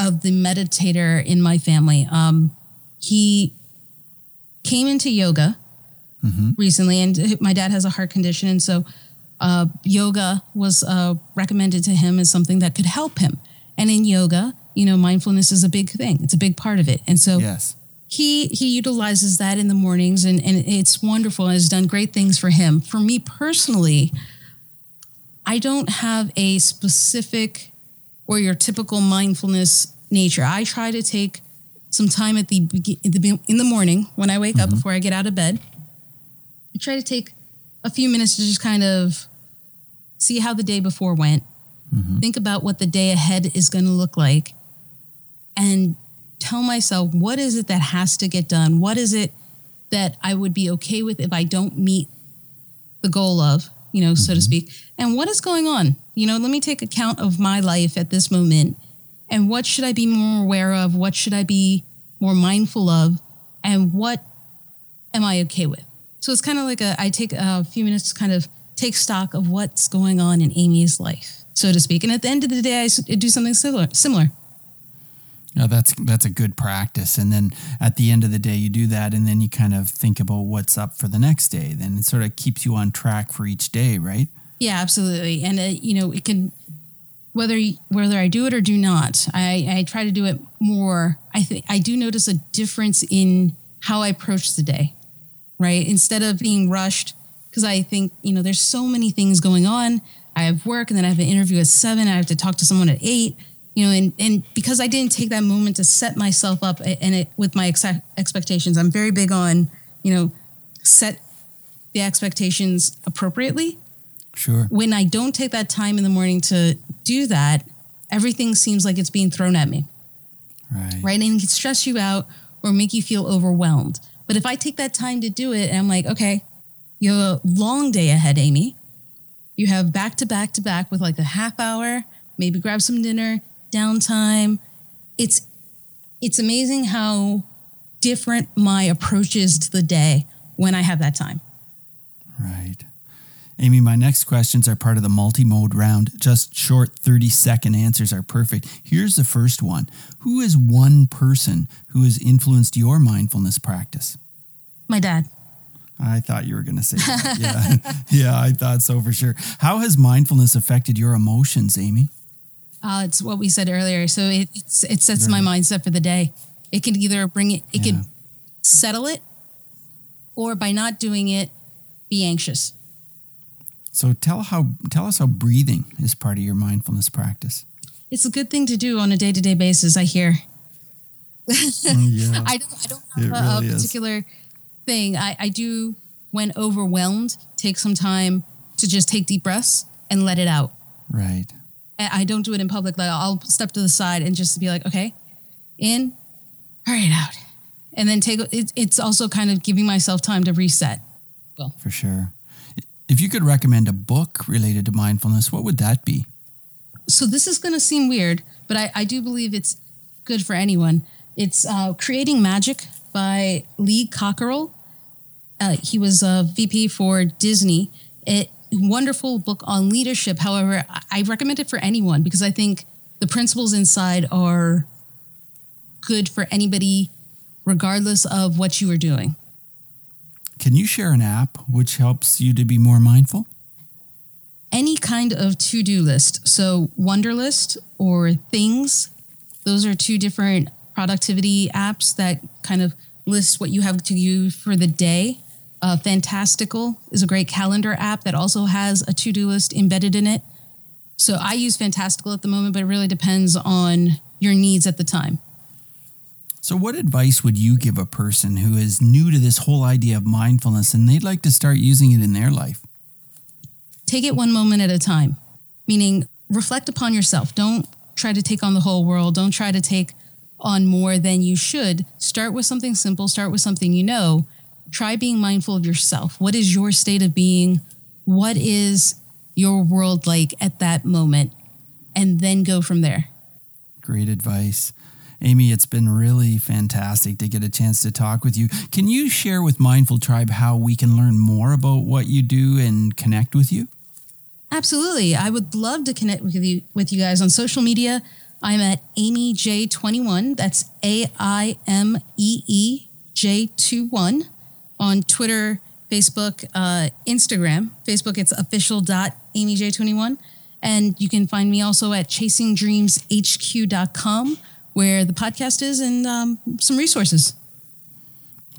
of 0.00 0.22
the 0.22 0.32
meditator 0.32 1.24
in 1.24 1.40
my 1.40 1.58
family. 1.58 2.08
Um, 2.10 2.56
he 2.98 3.54
came 4.64 4.88
into 4.88 5.10
yoga 5.10 5.56
mm-hmm. 6.24 6.50
recently, 6.56 7.00
and 7.00 7.40
my 7.40 7.52
dad 7.52 7.70
has 7.70 7.84
a 7.84 7.90
heart 7.90 8.10
condition, 8.10 8.48
and 8.48 8.60
so 8.60 8.84
uh, 9.40 9.66
yoga 9.84 10.42
was 10.54 10.82
uh, 10.82 11.14
recommended 11.34 11.84
to 11.84 11.90
him 11.90 12.18
as 12.18 12.30
something 12.30 12.58
that 12.60 12.74
could 12.74 12.86
help 12.86 13.18
him. 13.18 13.38
And 13.76 13.90
in 13.90 14.04
yoga, 14.04 14.54
you 14.74 14.84
know, 14.84 14.96
mindfulness 14.96 15.52
is 15.52 15.64
a 15.64 15.68
big 15.68 15.90
thing. 15.90 16.18
It's 16.22 16.34
a 16.34 16.38
big 16.38 16.56
part 16.56 16.78
of 16.78 16.88
it. 16.88 17.00
And 17.06 17.18
so 17.18 17.38
yes. 17.38 17.76
he 18.08 18.48
he 18.48 18.68
utilizes 18.68 19.38
that 19.38 19.58
in 19.58 19.68
the 19.68 19.74
mornings 19.74 20.24
and, 20.24 20.42
and 20.44 20.56
it's 20.66 21.02
wonderful 21.02 21.46
and 21.46 21.54
has 21.54 21.68
done 21.68 21.86
great 21.86 22.12
things 22.12 22.38
for 22.38 22.50
him. 22.50 22.80
For 22.80 22.98
me 22.98 23.18
personally, 23.18 24.12
I 25.46 25.58
don't 25.58 25.88
have 25.88 26.32
a 26.36 26.58
specific 26.58 27.70
or 28.26 28.38
your 28.38 28.54
typical 28.54 29.00
mindfulness 29.00 29.94
nature. 30.10 30.44
I 30.44 30.64
try 30.64 30.90
to 30.90 31.02
take 31.02 31.40
some 31.90 32.08
time 32.08 32.36
at 32.36 32.48
the 32.48 32.58
in 33.02 33.10
the, 33.10 33.38
in 33.48 33.56
the 33.56 33.64
morning 33.64 34.08
when 34.14 34.30
I 34.30 34.38
wake 34.38 34.56
mm-hmm. 34.56 34.64
up 34.64 34.70
before 34.70 34.92
I 34.92 34.98
get 34.98 35.12
out 35.12 35.26
of 35.26 35.34
bed. 35.34 35.58
I 36.74 36.78
try 36.78 36.96
to 36.96 37.02
take 37.02 37.32
a 37.84 37.90
few 37.90 38.08
minutes 38.08 38.36
to 38.36 38.42
just 38.42 38.62
kind 38.62 38.82
of 38.82 39.26
see 40.18 40.40
how 40.40 40.54
the 40.54 40.62
day 40.62 40.80
before 40.80 41.14
went, 41.14 41.44
mm-hmm. 41.94 42.18
think 42.18 42.36
about 42.36 42.62
what 42.62 42.78
the 42.78 42.86
day 42.86 43.12
ahead 43.12 43.54
is 43.54 43.68
going 43.68 43.84
to 43.84 43.90
look 43.90 44.16
like, 44.16 44.52
and 45.56 45.96
tell 46.38 46.62
myself 46.62 47.12
what 47.12 47.38
is 47.38 47.56
it 47.56 47.66
that 47.66 47.80
has 47.80 48.16
to 48.16 48.28
get 48.28 48.48
done? 48.48 48.80
What 48.80 48.96
is 48.96 49.12
it 49.12 49.32
that 49.90 50.16
I 50.22 50.34
would 50.34 50.54
be 50.54 50.70
okay 50.72 51.02
with 51.02 51.20
if 51.20 51.32
I 51.32 51.44
don't 51.44 51.78
meet 51.78 52.08
the 53.02 53.08
goal 53.08 53.40
of, 53.40 53.68
you 53.92 54.00
know, 54.00 54.12
mm-hmm. 54.12 54.16
so 54.16 54.34
to 54.34 54.38
mm-hmm. 54.38 54.44
speak? 54.44 54.70
And 54.96 55.16
what 55.16 55.28
is 55.28 55.40
going 55.40 55.66
on? 55.66 55.96
You 56.14 56.26
know, 56.26 56.36
let 56.36 56.50
me 56.50 56.60
take 56.60 56.82
account 56.82 57.20
of 57.20 57.38
my 57.38 57.60
life 57.60 57.96
at 57.96 58.10
this 58.10 58.30
moment 58.30 58.76
and 59.30 59.48
what 59.48 59.66
should 59.66 59.84
I 59.84 59.92
be 59.92 60.06
more 60.06 60.42
aware 60.42 60.72
of? 60.72 60.94
What 60.94 61.14
should 61.14 61.34
I 61.34 61.42
be 61.42 61.84
more 62.20 62.34
mindful 62.34 62.88
of? 62.88 63.20
And 63.62 63.92
what 63.92 64.24
am 65.12 65.24
I 65.24 65.40
okay 65.42 65.66
with? 65.66 65.84
So 66.20 66.32
it's 66.32 66.42
kind 66.42 66.58
of 66.58 66.64
like 66.64 66.80
a, 66.80 66.94
I 66.98 67.10
take 67.10 67.32
a 67.32 67.64
few 67.64 67.84
minutes 67.84 68.12
to 68.12 68.18
kind 68.18 68.32
of 68.32 68.48
take 68.76 68.94
stock 68.94 69.34
of 69.34 69.48
what's 69.48 69.88
going 69.88 70.20
on 70.20 70.40
in 70.40 70.52
Amy's 70.56 71.00
life, 71.00 71.42
so 71.54 71.72
to 71.72 71.80
speak. 71.80 72.04
And 72.04 72.12
at 72.12 72.22
the 72.22 72.28
end 72.28 72.44
of 72.44 72.50
the 72.50 72.62
day, 72.62 72.84
I 72.84 73.14
do 73.14 73.28
something 73.28 73.54
similar. 73.54 73.88
Similar. 73.92 74.30
No, 75.56 75.66
that's 75.66 75.92
that's 75.94 76.24
a 76.24 76.30
good 76.30 76.56
practice. 76.56 77.18
And 77.18 77.32
then 77.32 77.50
at 77.80 77.96
the 77.96 78.12
end 78.12 78.22
of 78.22 78.30
the 78.30 78.38
day, 78.38 78.54
you 78.54 78.68
do 78.68 78.86
that, 78.88 79.12
and 79.12 79.26
then 79.26 79.40
you 79.40 79.48
kind 79.48 79.74
of 79.74 79.88
think 79.88 80.20
about 80.20 80.42
what's 80.42 80.78
up 80.78 80.96
for 80.96 81.08
the 81.08 81.18
next 81.18 81.48
day. 81.48 81.72
Then 81.74 81.98
it 81.98 82.04
sort 82.04 82.22
of 82.22 82.36
keeps 82.36 82.64
you 82.64 82.76
on 82.76 82.92
track 82.92 83.32
for 83.32 83.44
each 83.46 83.70
day, 83.70 83.98
right? 83.98 84.28
Yeah, 84.60 84.78
absolutely. 84.78 85.42
And 85.42 85.58
uh, 85.58 85.62
you 85.62 85.94
know, 85.94 86.12
it 86.12 86.24
can 86.24 86.52
whether 87.32 87.58
whether 87.88 88.18
I 88.18 88.28
do 88.28 88.46
it 88.46 88.54
or 88.54 88.60
do 88.60 88.76
not. 88.76 89.26
I, 89.34 89.66
I 89.68 89.84
try 89.84 90.04
to 90.04 90.10
do 90.10 90.26
it 90.26 90.38
more. 90.60 91.18
I 91.34 91.42
think 91.42 91.64
I 91.68 91.78
do 91.78 91.96
notice 91.96 92.28
a 92.28 92.34
difference 92.52 93.04
in 93.10 93.56
how 93.80 94.02
I 94.02 94.08
approach 94.08 94.54
the 94.54 94.62
day. 94.62 94.94
Right, 95.58 95.86
instead 95.86 96.22
of 96.22 96.38
being 96.38 96.70
rushed, 96.70 97.14
because 97.50 97.64
I 97.64 97.82
think 97.82 98.12
you 98.22 98.32
know 98.32 98.42
there's 98.42 98.60
so 98.60 98.84
many 98.84 99.10
things 99.10 99.40
going 99.40 99.66
on. 99.66 100.00
I 100.36 100.42
have 100.42 100.64
work, 100.64 100.90
and 100.90 100.96
then 100.96 101.04
I 101.04 101.08
have 101.08 101.18
an 101.18 101.26
interview 101.26 101.58
at 101.58 101.66
seven. 101.66 102.06
I 102.06 102.12
have 102.12 102.26
to 102.26 102.36
talk 102.36 102.56
to 102.56 102.64
someone 102.64 102.88
at 102.88 102.98
eight 103.00 103.36
you 103.78 103.86
know, 103.86 103.92
and, 103.92 104.12
and 104.18 104.54
because 104.54 104.80
I 104.80 104.88
didn't 104.88 105.12
take 105.12 105.28
that 105.28 105.44
moment 105.44 105.76
to 105.76 105.84
set 105.84 106.16
myself 106.16 106.64
up 106.64 106.80
and 106.80 107.14
it 107.14 107.28
with 107.36 107.54
my 107.54 107.68
ex- 107.68 107.84
expectations, 108.16 108.76
I'm 108.76 108.90
very 108.90 109.12
big 109.12 109.30
on, 109.30 109.70
you 110.02 110.12
know, 110.12 110.32
set 110.82 111.20
the 111.92 112.00
expectations 112.00 112.96
appropriately. 113.06 113.78
Sure. 114.34 114.64
When 114.64 114.92
I 114.92 115.04
don't 115.04 115.32
take 115.32 115.52
that 115.52 115.68
time 115.68 115.96
in 115.96 116.02
the 116.02 116.10
morning 116.10 116.40
to 116.40 116.76
do 117.04 117.28
that, 117.28 117.68
everything 118.10 118.56
seems 118.56 118.84
like 118.84 118.98
it's 118.98 119.10
being 119.10 119.30
thrown 119.30 119.54
at 119.54 119.68
me. 119.68 119.84
Right. 120.74 120.94
Right. 121.00 121.14
And 121.14 121.22
it 121.22 121.38
can 121.38 121.48
stress 121.48 121.86
you 121.86 121.98
out 121.98 122.26
or 122.64 122.72
make 122.72 122.92
you 122.92 123.00
feel 123.00 123.28
overwhelmed. 123.28 124.00
But 124.28 124.36
if 124.36 124.46
I 124.46 124.54
take 124.54 124.76
that 124.76 124.94
time 124.94 125.20
to 125.22 125.30
do 125.30 125.52
it 125.52 125.70
and 125.70 125.78
I'm 125.78 125.88
like, 125.88 126.06
okay, 126.06 126.44
you 127.00 127.12
have 127.12 127.20
a 127.20 127.40
long 127.44 127.90
day 127.90 128.10
ahead, 128.10 128.38
Amy. 128.38 128.76
You 129.56 129.66
have 129.66 129.92
back 129.92 130.14
to 130.16 130.26
back 130.26 130.52
to 130.52 130.60
back 130.60 130.90
with 130.90 131.00
like 131.00 131.18
a 131.18 131.24
half 131.24 131.58
hour, 131.58 132.04
maybe 132.36 132.60
grab 132.60 132.82
some 132.82 133.02
dinner, 133.02 133.40
downtime. 133.72 134.60
It's 135.16 135.40
it's 136.20 136.38
amazing 136.38 136.84
how 136.84 137.42
different 138.00 138.48
my 138.56 138.84
approach 138.84 139.34
is 139.34 139.58
to 139.60 139.70
the 139.72 139.82
day 139.82 140.26
when 140.56 140.74
I 140.74 140.82
have 140.82 140.98
that 141.00 141.14
time. 141.16 141.40
Right. 142.38 142.76
Amy, 143.60 143.80
my 143.80 143.96
next 143.96 144.24
questions 144.24 144.68
are 144.68 144.76
part 144.76 144.96
of 144.96 145.02
the 145.02 145.08
multi 145.08 145.44
mode 145.44 145.74
round. 145.74 146.12
Just 146.20 146.54
short 146.54 146.90
30 146.90 147.28
second 147.28 147.74
answers 147.74 148.12
are 148.12 148.22
perfect. 148.22 148.68
Here's 148.84 149.16
the 149.16 149.24
first 149.24 149.62
one 149.62 149.88
Who 150.20 150.40
is 150.40 150.56
one 150.56 151.06
person 151.06 151.68
who 151.88 152.04
has 152.04 152.18
influenced 152.18 152.76
your 152.76 152.98
mindfulness 152.98 153.58
practice? 153.58 154.16
My 154.86 155.00
dad. 155.00 155.26
I 156.00 156.20
thought 156.20 156.46
you 156.46 156.54
were 156.54 156.62
going 156.62 156.76
to 156.76 156.82
say 156.84 156.96
that. 156.98 157.82
yeah. 158.10 158.30
yeah, 158.32 158.40
I 158.40 158.52
thought 158.52 158.82
so 158.82 159.00
for 159.00 159.12
sure. 159.12 159.34
How 159.58 159.78
has 159.78 159.98
mindfulness 159.98 160.54
affected 160.54 160.96
your 160.96 161.12
emotions, 161.12 161.76
Amy? 161.76 162.08
Uh, 162.82 163.02
it's 163.04 163.20
what 163.20 163.38
we 163.38 163.48
said 163.48 163.68
earlier. 163.68 164.06
So 164.06 164.22
it 164.22 164.48
it 164.54 164.70
sets 165.02 165.28
right. 165.28 165.42
my 165.42 165.56
mindset 165.58 165.82
for 165.82 165.90
the 165.90 166.00
day. 166.00 166.32
It 166.70 166.84
can 166.84 166.94
either 166.94 167.26
bring 167.26 167.50
it, 167.50 167.64
it 167.72 167.84
yeah. 167.84 167.92
can 167.92 168.04
settle 168.62 169.06
it, 169.06 169.20
or 170.36 170.54
by 170.54 170.70
not 170.70 171.00
doing 171.00 171.28
it, 171.28 171.50
be 172.08 172.24
anxious. 172.24 172.74
So 173.92 174.12
tell 174.12 174.42
how 174.42 174.66
tell 174.90 175.06
us 175.06 175.18
how 175.18 175.26
breathing 175.26 175.84
is 175.98 176.14
part 176.14 176.38
of 176.38 176.44
your 176.44 176.54
mindfulness 176.54 177.08
practice. 177.08 177.64
It's 178.10 178.24
a 178.24 178.30
good 178.30 178.50
thing 178.50 178.66
to 178.66 178.76
do 178.76 178.98
on 178.98 179.12
a 179.12 179.16
day 179.16 179.32
to 179.32 179.40
day 179.40 179.54
basis. 179.54 179.96
I 179.96 180.04
hear. 180.04 180.34
Mm, 181.48 182.08
yeah. 182.10 182.42
I 182.46 182.58
don't. 182.58 182.72
I 182.72 182.86
don't 182.86 183.30
have 183.30 183.46
a, 183.46 183.60
really 183.60 183.68
a, 183.68 183.74
particular 183.74 184.16
is. 184.18 184.24
thing. 184.86 185.16
I, 185.16 185.36
I 185.38 185.48
do 185.48 185.96
when 186.30 186.52
overwhelmed. 186.56 187.36
Take 187.56 187.78
some 187.78 187.94
time 187.94 188.44
to 188.76 188.88
just 188.88 189.08
take 189.08 189.26
deep 189.26 189.42
breaths 189.42 189.84
and 190.10 190.24
let 190.24 190.38
it 190.38 190.48
out. 190.48 190.72
Right. 191.10 191.46
I 191.98 192.24
don't 192.24 192.42
do 192.42 192.54
it 192.54 192.60
in 192.60 192.68
public. 192.68 192.96
Like 192.96 193.10
I'll 193.10 193.40
step 193.42 193.72
to 193.72 193.80
the 193.80 193.88
side 193.88 194.22
and 194.22 194.36
just 194.36 194.58
be 194.60 194.68
like, 194.68 194.86
okay, 194.86 195.14
in, 195.78 196.12
all 196.86 196.94
right, 196.94 197.10
out, 197.12 197.34
and 197.94 198.08
then 198.08 198.20
take. 198.20 198.40
It, 198.52 198.72
it's 198.76 199.00
also 199.00 199.28
kind 199.28 199.50
of 199.50 199.62
giving 199.62 199.84
myself 199.84 200.22
time 200.22 200.44
to 200.44 200.52
reset. 200.52 201.00
Well, 201.58 201.74
for 201.82 201.90
sure. 201.90 202.32
If 203.08 203.20
you 203.20 203.28
could 203.28 203.42
recommend 203.42 203.88
a 203.88 203.92
book 203.92 204.46
related 204.46 204.84
to 204.86 204.92
mindfulness, 204.92 205.50
what 205.50 205.64
would 205.64 205.78
that 205.78 206.04
be? 206.04 206.26
So 207.08 207.26
this 207.26 207.46
is 207.46 207.58
going 207.58 207.72
to 207.72 207.80
seem 207.80 208.08
weird, 208.08 208.42
but 208.66 208.76
I, 208.76 208.92
I 208.94 209.04
do 209.04 209.22
believe 209.22 209.54
it's 209.54 209.78
good 210.24 210.44
for 210.44 210.52
anyone. 210.52 211.02
It's 211.36 211.64
uh, 211.64 211.94
Creating 211.94 212.42
Magic 212.42 212.84
by 213.12 213.64
Lee 213.78 214.06
Cockerell. 214.06 214.74
Uh, 215.58 215.76
he 215.82 215.98
was 215.98 216.22
a 216.22 216.46
VP 216.54 216.88
for 216.88 217.24
Disney. 217.24 217.90
It 218.26 218.50
wonderful 218.72 219.38
book 219.38 219.62
on 219.64 219.88
leadership. 219.88 220.40
However, 220.40 220.84
I 221.10 221.22
recommend 221.22 221.58
it 221.58 221.70
for 221.70 221.78
anyone 221.78 222.22
because 222.22 222.42
I 222.42 222.50
think 222.50 222.84
the 223.20 223.26
principles 223.26 223.72
inside 223.72 224.26
are 224.30 224.86
good 226.02 226.28
for 226.28 226.46
anybody, 226.50 227.10
regardless 227.64 228.24
of 228.24 228.58
what 228.58 228.80
you 228.80 228.90
are 228.90 228.96
doing. 228.96 229.36
Can 230.58 230.74
you 230.74 230.86
share 230.86 231.12
an 231.12 231.22
app 231.22 231.58
which 231.68 231.96
helps 231.96 232.40
you 232.40 232.52
to 232.54 232.64
be 232.64 232.78
more 232.78 233.00
mindful? 233.00 233.46
Any 234.70 234.96
kind 234.96 235.32
of 235.32 235.56
to 235.58 235.82
do 235.82 236.02
list. 236.02 236.46
So, 236.46 236.90
Wunderlist 236.98 237.78
or 237.96 238.32
Things, 238.34 239.10
those 239.64 239.86
are 239.86 239.94
two 239.94 240.18
different 240.18 240.68
productivity 240.94 241.68
apps 241.68 242.14
that 242.16 242.40
kind 242.62 242.82
of 242.82 242.92
list 243.24 243.60
what 243.60 243.70
you 243.70 243.82
have 243.82 244.02
to 244.02 244.14
do 244.14 244.50
for 244.50 244.76
the 244.76 244.86
day. 244.86 245.38
Uh, 245.80 245.96
Fantastical 245.96 246.98
is 247.12 247.22
a 247.22 247.26
great 247.26 247.46
calendar 247.46 247.94
app 247.98 248.24
that 248.24 248.34
also 248.34 248.64
has 248.64 249.02
a 249.06 249.12
to 249.12 249.32
do 249.32 249.46
list 249.48 249.72
embedded 249.72 250.14
in 250.14 250.26
it. 250.26 250.42
So 251.16 251.36
I 251.40 251.54
use 251.54 251.76
Fantastical 251.76 252.32
at 252.32 252.42
the 252.42 252.48
moment, 252.48 252.74
but 252.74 252.82
it 252.82 252.86
really 252.86 253.08
depends 253.08 253.56
on 253.56 254.20
your 254.40 254.54
needs 254.54 254.86
at 254.86 254.96
the 254.96 255.04
time. 255.04 255.38
So, 256.68 256.76
what 256.76 256.96
advice 256.96 257.42
would 257.42 257.56
you 257.56 257.78
give 257.78 257.96
a 257.96 258.04
person 258.04 258.58
who 258.58 258.76
is 258.76 259.00
new 259.00 259.30
to 259.30 259.38
this 259.38 259.56
whole 259.56 259.84
idea 259.84 260.18
of 260.18 260.26
mindfulness 260.26 260.92
and 260.92 261.08
they'd 261.08 261.22
like 261.22 261.40
to 261.44 261.50
start 261.50 261.78
using 261.78 262.12
it 262.12 262.22
in 262.22 262.34
their 262.34 262.50
life? 262.50 262.84
Take 264.04 264.22
it 264.22 264.36
one 264.36 264.52
moment 264.52 264.82
at 264.82 264.90
a 264.90 264.98
time, 264.98 265.38
meaning 265.86 266.28
reflect 266.50 266.86
upon 266.90 267.14
yourself. 267.14 267.54
Don't 267.54 267.86
try 268.16 268.34
to 268.34 268.42
take 268.42 268.62
on 268.62 268.74
the 268.74 268.80
whole 268.80 269.06
world. 269.06 269.34
Don't 269.34 269.50
try 269.50 269.72
to 269.72 269.80
take 269.80 270.12
on 270.60 270.84
more 270.84 271.16
than 271.16 271.40
you 271.40 271.56
should. 271.56 272.04
Start 272.18 272.52
with 272.52 272.66
something 272.66 272.94
simple, 272.94 273.28
start 273.28 273.50
with 273.50 273.62
something 273.62 273.94
you 273.94 274.04
know, 274.04 274.46
try 274.90 275.16
being 275.16 275.38
mindful 275.38 275.74
of 275.74 275.86
yourself. 275.86 276.38
What 276.38 276.54
is 276.54 276.74
your 276.74 276.92
state 276.92 277.22
of 277.22 277.34
being? 277.34 277.80
What 278.26 278.58
is 278.58 279.14
your 279.54 279.82
world 279.82 280.26
like 280.26 280.52
at 280.60 280.80
that 280.80 281.06
moment? 281.06 281.54
And 282.14 282.40
then 282.40 282.62
go 282.62 282.82
from 282.82 283.00
there. 283.00 283.30
Great 284.02 284.28
advice. 284.28 284.92
Amy, 285.40 285.70
it's 285.70 285.86
been 285.86 286.08
really 286.08 286.58
fantastic 286.58 287.38
to 287.38 287.48
get 287.48 287.62
a 287.62 287.70
chance 287.70 288.02
to 288.02 288.10
talk 288.10 288.44
with 288.44 288.56
you. 288.56 288.68
Can 288.90 289.08
you 289.08 289.30
share 289.30 289.62
with 289.62 289.78
Mindful 289.78 290.18
Tribe 290.18 290.50
how 290.50 290.76
we 290.76 290.96
can 290.96 291.16
learn 291.16 291.38
more 291.38 291.72
about 291.72 292.04
what 292.04 292.26
you 292.26 292.42
do 292.42 292.76
and 292.78 293.16
connect 293.16 293.54
with 293.54 293.72
you? 293.72 293.86
Absolutely. 294.70 295.34
I 295.34 295.50
would 295.50 295.74
love 295.74 296.04
to 296.04 296.14
connect 296.14 296.42
with 296.42 296.54
you 296.54 296.82
with 296.92 297.10
you 297.12 297.18
guys 297.18 297.40
on 297.40 297.48
social 297.50 297.82
media. 297.82 298.22
I'm 298.62 298.80
at 298.80 299.02
Aimee 299.16 299.54
J21. 299.54 300.56
That's 300.56 300.84
A 301.04 301.26
I 301.38 301.78
M 301.86 302.18
E 302.36 302.62
E 302.66 303.06
J21 303.34 304.48
on 304.98 305.22
Twitter, 305.22 305.80
Facebook, 306.10 306.64
uh, 306.74 307.10
Instagram. 307.26 307.90
Facebook, 308.06 308.36
it's 308.36 308.52
official.aimeej21. 308.52 310.36
And 310.82 311.14
you 311.20 311.28
can 311.28 311.46
find 311.46 311.70
me 311.70 311.82
also 311.82 312.12
at 312.12 312.28
chasingdreamshq.com, 312.28 314.58
where 314.98 315.24
the 315.24 315.32
podcast 315.32 315.80
is 315.80 316.00
and 316.00 316.26
um, 316.26 316.58
some 316.80 316.96
resources. 316.96 317.54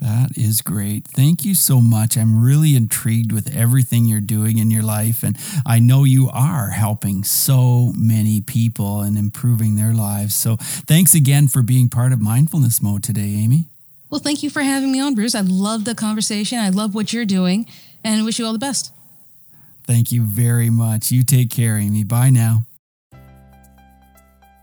That 0.02 0.38
is 0.38 0.62
great. 0.62 1.08
Thank 1.08 1.46
you 1.46 1.56
so 1.56 1.80
much. 1.80 2.18
I'm 2.18 2.44
really 2.44 2.76
intrigued 2.76 3.32
with 3.32 3.56
everything 3.56 4.04
you're 4.04 4.20
doing 4.20 4.58
in 4.58 4.70
your 4.70 4.84
life. 4.84 5.24
And 5.24 5.38
I 5.66 5.80
know 5.80 6.04
you 6.04 6.30
are 6.30 6.72
helping 6.72 7.24
so 7.24 7.94
many 7.96 8.42
people 8.42 9.00
and 9.00 9.18
improving 9.18 9.78
their 9.78 9.94
lives. 9.94 10.36
So 10.36 10.58
thanks 10.58 11.16
again 11.16 11.48
for 11.48 11.62
being 11.62 11.88
part 11.88 12.12
of 12.12 12.20
Mindfulness 12.20 12.82
Mode 12.82 13.02
today, 13.02 13.36
Amy. 13.38 13.68
Well, 14.10 14.20
thank 14.20 14.44
you 14.44 14.50
for 14.50 14.62
having 14.62 14.92
me 14.92 15.00
on, 15.00 15.16
Bruce. 15.16 15.36
I 15.36 15.42
love 15.42 15.86
the 15.86 15.96
conversation. 15.96 16.60
I 16.60 16.68
love 16.68 16.94
what 16.94 17.14
you're 17.14 17.24
doing 17.24 17.66
and 18.04 18.26
wish 18.26 18.40
you 18.40 18.46
all 18.46 18.54
the 18.54 18.60
best. 18.60 18.92
Thank 19.86 20.12
you 20.12 20.24
very 20.24 20.70
much. 20.70 21.12
You 21.12 21.24
take 21.24 21.50
care, 21.50 21.78
Amy. 21.78 22.04
Bye 22.04 22.30
now. 22.30 22.66